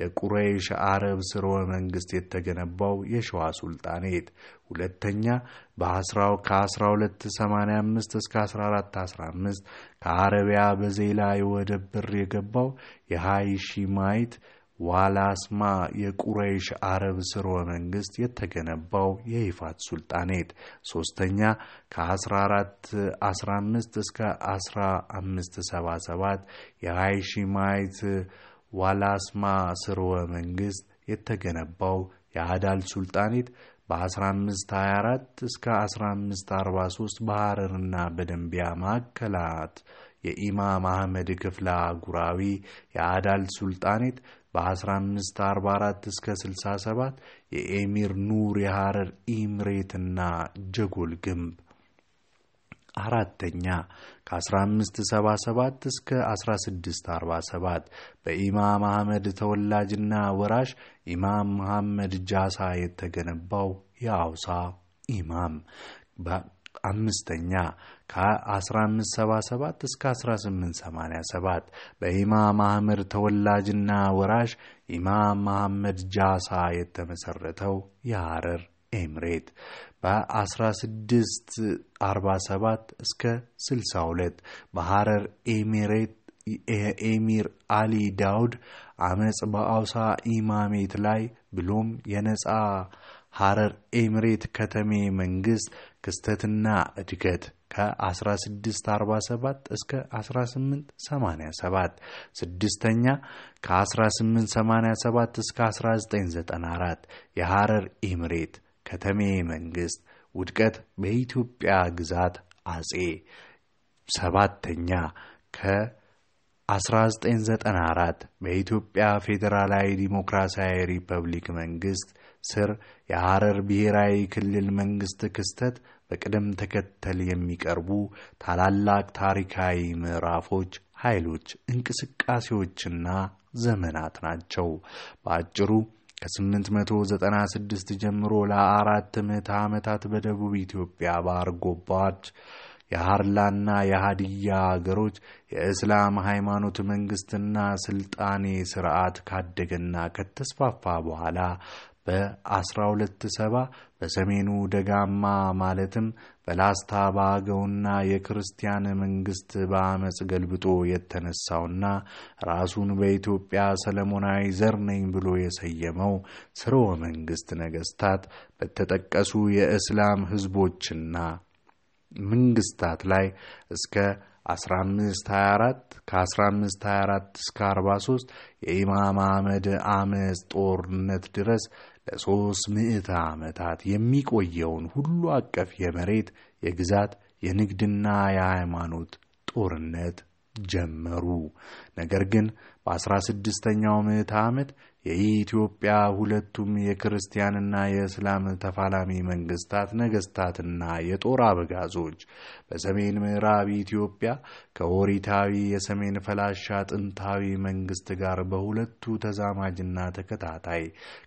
[0.01, 4.27] የቁረይሽ አረብ ስርወ መንግስት የተገነባው የሸዋ ሱልጣኔት፣
[4.70, 5.24] ሁለተኛ
[5.79, 9.62] ከ1285 እስከ 1415
[10.03, 12.68] ከአረቢያ በዜላ የወደብ በር የገባው
[13.14, 14.35] የሃይሺማይት
[14.81, 15.61] ዋላስማ
[16.01, 20.51] የቁረይሽ አረብ ስርወ መንግስት የተገነባው የይፋት ሱልጣኔት፣
[20.91, 21.41] ሶስተኛ
[21.95, 24.18] ከ1415 እስከ
[24.49, 26.45] 1577
[26.85, 27.99] የሃይሺማይት
[28.72, 29.45] ዋላስማ
[29.83, 31.99] ስርወ መንግስት የተገነባው
[32.37, 33.49] የአዳል ሱልጣኔት
[33.91, 39.74] በ1524 እስከ 1543 በሐረርና በደንቢያ ማዕከላት።
[40.27, 42.39] የኢማም አህመድ ክፍለ አህጉራዊ
[42.97, 44.16] የአዳል ሱልጣኔት
[44.57, 47.23] በ1544 እስከ 67
[47.57, 50.19] የኤሚር ኑር የሐረር ኢምሬትና
[50.75, 51.55] ጀጎል ግንብ።
[53.01, 53.67] አራተኛ
[54.29, 57.91] ከ1577 እስከ 1647
[58.25, 60.71] በኢማም አህመድ ተወላጅና ወራሽ
[61.07, 63.71] ኢማም መሐመድ ጃሳ የተገነባው
[64.03, 64.49] የአውሳ
[65.13, 65.57] ኢማም
[66.85, 67.53] አምስተኛ
[68.12, 71.64] ከ1577 እስከ 1887
[72.01, 74.51] በኢማም አህመድ ተወላጅና ወራሽ
[74.91, 76.49] ኢማም መሐመድ ጃሳ
[76.79, 77.77] የተመሰረተው
[78.11, 78.62] የሐረር
[78.97, 79.47] ኤምሬት።
[80.03, 83.22] በ1647 እስከ
[83.66, 84.37] 62
[84.74, 85.24] በሐረር
[85.55, 86.12] ኤምሬት
[87.09, 87.47] ኤሚር
[87.77, 88.53] አሊ ዳውድ
[89.07, 89.95] አመፅ በአውሳ
[90.35, 91.22] ኢማሜት ላይ
[91.53, 92.45] ብሎም የነፃ
[93.39, 95.68] ሐረር ኤምሬት ከተሜ መንግስት
[96.07, 96.67] ክስተትና
[97.01, 97.45] እድገት
[97.75, 99.47] ከ1647
[99.77, 101.97] እስከ 1887
[102.41, 103.05] ስድስተኛ
[103.67, 108.55] ከ1887 እስከ 1994 የሐረር ኤምሬት
[108.87, 110.01] ከተሜ መንግስት።
[110.35, 112.35] ውድቀት በኢትዮጵያ ግዛት
[112.69, 112.93] አጼ።
[114.09, 114.91] ሰባተኛ
[116.69, 122.09] ከ1994 በኢትዮጵያ ፌዴራላዊ ዲሞክራሲያዊ ሪፐብሊክ መንግስት።
[122.45, 122.71] ስር
[123.11, 125.77] የሐረር ብሔራዊ ክልል መንግስት ክስተት
[126.11, 127.89] በቅደም ተከተል የሚቀርቡ
[128.43, 133.09] ታላላቅ ታሪካዊ ምዕራፎች፣ ኃይሎች፣ እንቅስቃሴዎችና
[133.63, 134.69] ዘመናት ናቸው።
[135.25, 135.71] በአጭሩ
[136.21, 142.23] ከ896 ጀምሮ ለአራት ምዕተ ዓመታት በደቡብ ኢትዮጵያ በአርጎባዎች
[142.93, 145.17] የሃርላና የሃዲያ አገሮች
[145.53, 151.39] የእስላም ሃይማኖት መንግስትና ስልጣኔ ስርዓት ካደገና ከተስፋፋ በኋላ
[152.07, 153.63] በ1270
[154.01, 155.25] በሰሜኑ ደጋማ
[155.61, 156.07] ማለትም
[156.47, 161.85] በላስታ በአገውና የክርስቲያን መንግስት በአመፅ ገልብጦ የተነሳውና
[162.51, 166.15] ራሱን በኢትዮጵያ ሰለሞናዊ ዘር ነኝ ብሎ የሰየመው
[166.61, 168.23] ስርወ መንግስት ነገስታት
[168.59, 171.17] በተጠቀሱ የእስላም ህዝቦችና
[172.29, 173.27] መንግስታት ላይ
[173.71, 173.95] እስከ
[174.53, 178.33] 1524 ከ1524 እስከ 43
[178.67, 181.65] የኢማም አህመድ አመፅ ጦርነት ድረስ
[182.07, 186.29] ለሶስት ምዕተ ዓመታት የሚቆየውን ሁሉ አቀፍ የመሬት
[186.63, 189.13] የግዛት የንግድና የሃይማኖት
[189.49, 190.19] ጦርነት
[190.55, 191.25] ጀመሩ።
[191.99, 192.47] ነገር ግን
[192.87, 194.69] በአስራ ስድስተኛው ምዕተ ዓመት
[195.05, 202.21] የኢትዮጵያ ሁለቱም የክርስቲያንና የእስላም ተፋላሚ መንግስታት ነገስታትና የጦር አበጋዞች
[202.71, 204.31] በሰሜን ምዕራብ ኢትዮጵያ
[204.77, 210.85] ከኦሪታዊ የሰሜን ፈላሻ ጥንታዊ መንግስት ጋር በሁለቱ ተዛማጅና ተከታታይ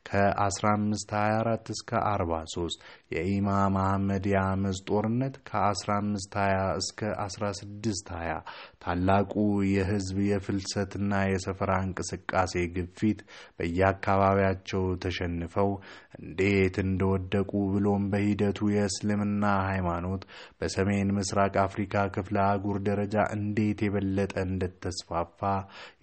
[0.09, 2.83] ከ1524 እስከ 43
[3.15, 6.35] የኢማም አህመድ የአመፅ ጦርነት ከ1520
[6.81, 8.37] እስከ 1620
[8.83, 9.33] ታላቁ
[9.71, 13.19] የህዝብ የፍልሰትና የሰፈራ እንቅስቃሴ ግፊት
[13.59, 15.71] በየአካባቢያቸው ተሸንፈው
[16.19, 20.23] እንዴት እንደወደቁ ብሎም በሂደቱ የእስልምና ሃይማኖት
[20.59, 25.39] በሰሜን ምስራቅ አፍሪካ ክፍለ አህጉር ደረጃ እንዴት የበለጠ እንደተስፋፋ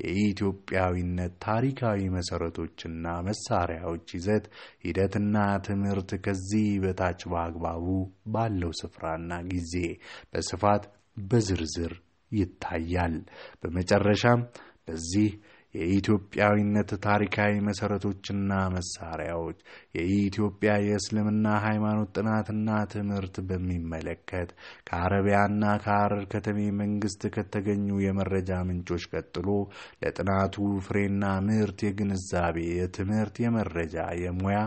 [0.03, 4.45] የኢትዮጵያዊነት ታሪካዊ መሰረቶችና መሳሪያዎች ይዘት
[4.85, 5.35] ሂደትና
[5.67, 7.87] ትምህርት ከዚህ በታች በአግባቡ
[8.35, 9.75] ባለው ስፍራና ጊዜ
[10.31, 10.85] በስፋት
[11.27, 11.95] በዝርዝር
[12.33, 13.17] ይታያል።
[13.61, 14.43] በመጨረሻም
[14.87, 15.31] በዚህ
[15.77, 18.35] የኢትዮጵያዊነት ታሪካዊ መሰረቶችና
[18.75, 19.59] መሳሪያዎች
[19.97, 24.51] የኢትዮጵያ የእስልምና ሃይማኖት ጥናትና ትምህርት በሚመለከት
[24.89, 29.49] ከአረቢያና ከሐረር ከተሜ መንግስት ከተገኙ የመረጃ ምንጮች ቀጥሎ
[30.03, 30.57] ለጥናቱ
[30.87, 34.59] ፍሬና ምርት የግንዛቤ፣ የትምህርት፣ የመረጃ፣ የሙያ፣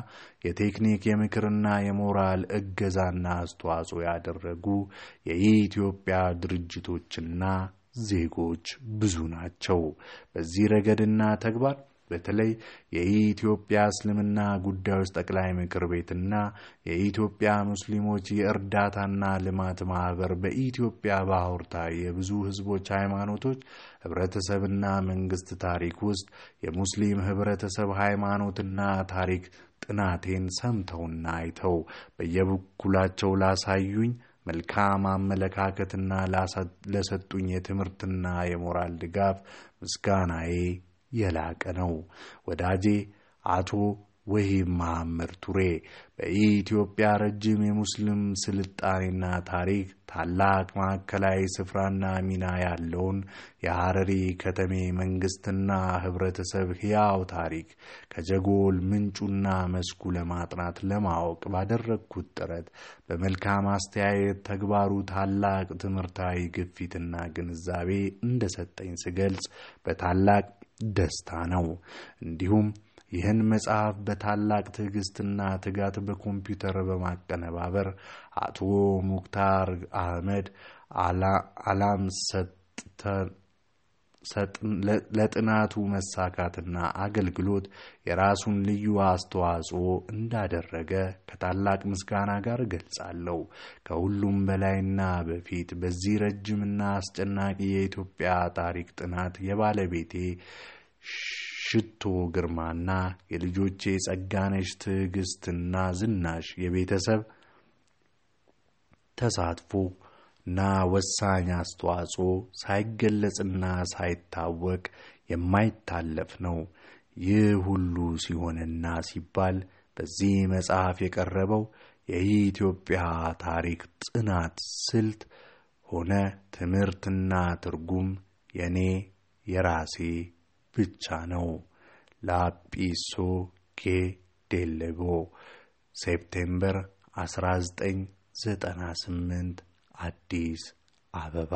[0.45, 4.65] የቴክኒክ፣ የምክርና የሞራል እገዛና አስተዋጽኦ ያደረጉ
[5.31, 7.43] የኢትዮጵያ ድርጅቶችና
[7.95, 8.65] ዜጎች
[8.99, 9.81] ብዙ ናቸው።
[10.33, 11.77] በዚህ ረገድና ተግባር
[12.11, 12.51] በተለይ
[12.95, 16.33] የኢትዮጵያ እስልምና ጉዳዮች ጠቅላይ ምክር ቤትና
[16.89, 23.59] የኢትዮጵያ ሙስሊሞች የእርዳታና ልማት ማህበር በኢትዮጵያ ባሕርታዊ የብዙ ህዝቦች ሃይማኖቶች
[24.05, 26.27] ህብረተሰብና መንግስት ታሪክ ውስጥ
[26.65, 28.79] የሙስሊም ህብረተሰብ ሃይማኖትና
[29.13, 29.45] ታሪክ
[29.83, 31.77] ጥናቴን ሰምተውና አይተው
[32.17, 34.11] በየበኩላቸው ላሳዩኝ
[34.45, 36.11] መልካም አመለካከትና
[36.93, 39.37] ለሰጡኝ የትምህርትና የሞራል ድጋፍ
[39.81, 40.51] ምስጋናዬ
[41.11, 41.91] የላቀ ነው።
[42.47, 42.85] ወዳጄ
[43.45, 43.71] አቶ
[44.29, 45.59] ወሂብ መሐመድ ቱሬ
[46.19, 53.17] በኢትዮጵያ ረጅም የሙስሊም ስልጣኔና ታሪክ ታላቅ ማዕከላዊ ስፍራና ሚና ያለውን
[53.65, 54.11] የሐረሪ
[54.41, 55.69] ከተሜ መንግስትና
[56.03, 57.69] ህብረተሰብ ሕያው ታሪክ
[58.13, 62.67] ከጀጎል ምንጩና መስኩ ለማጥናት ለማወቅ ባደረግኩት ጥረት
[63.09, 67.91] በመልካም አስተያየት ተግባሩ ታላቅ ትምህርታዊ ግፊትና ግንዛቤ
[68.29, 69.45] እንደሰጠኝ ስገልጽ
[69.85, 70.45] በታላቅ
[70.93, 71.65] ደስታ ነው።
[72.25, 72.67] እንዲሁም
[73.11, 77.87] ይህን መጽሐፍ በታላቅ ትዕግስትና ትጋት በኮምፒውተር በማቀነባበር
[78.43, 78.59] አቶ
[79.09, 79.69] ሙክታር
[80.01, 80.47] አህመድ
[81.67, 82.03] አላም
[85.17, 87.65] ለጥናቱ መሳካትና አገልግሎት
[88.07, 89.83] የራሱን ልዩ አስተዋጽኦ
[90.13, 90.91] እንዳደረገ
[91.29, 93.39] ከታላቅ ምስጋና ጋር እገልጻለሁ።
[93.87, 94.99] ከሁሉም በላይና
[95.29, 100.13] በፊት በዚህ ረጅምና አስጨናቂ የኢትዮጵያ ታሪክ ጥናት የባለቤቴ
[101.59, 102.03] ሽቶ
[102.33, 102.89] ግርማና
[103.31, 107.21] የልጆቼ ጸጋነሽ ትዕግስትና ዝናሽ የቤተሰብ
[109.17, 109.71] ተሳትፎ
[110.45, 110.59] እና
[110.91, 112.27] ወሳኝ አስተዋጽኦ
[112.61, 114.83] ሳይገለጽና ሳይታወቅ
[115.29, 116.57] የማይታለፍ ነው።
[117.23, 119.57] ይህ ሁሉ ሲሆንና ሲባል
[119.97, 121.63] በዚህ መጽሐፍ የቀረበው
[122.09, 123.01] የኢትዮጵያ
[123.43, 125.21] ታሪክ ጥናት ስልት
[125.87, 126.11] ሆነ
[126.55, 127.33] ትምህርትና
[127.63, 128.09] ትርጉም
[128.53, 128.77] የኔ
[129.45, 129.97] የራሴ
[130.79, 131.47] ብቻ ነው።
[132.23, 133.13] ላጲሶ
[133.77, 133.83] ጌ
[134.51, 135.01] ዴሌቦ
[135.95, 136.75] ሴፕቴምበር
[137.19, 139.61] 1998
[140.01, 140.61] አዲስ
[141.13, 141.53] አበባ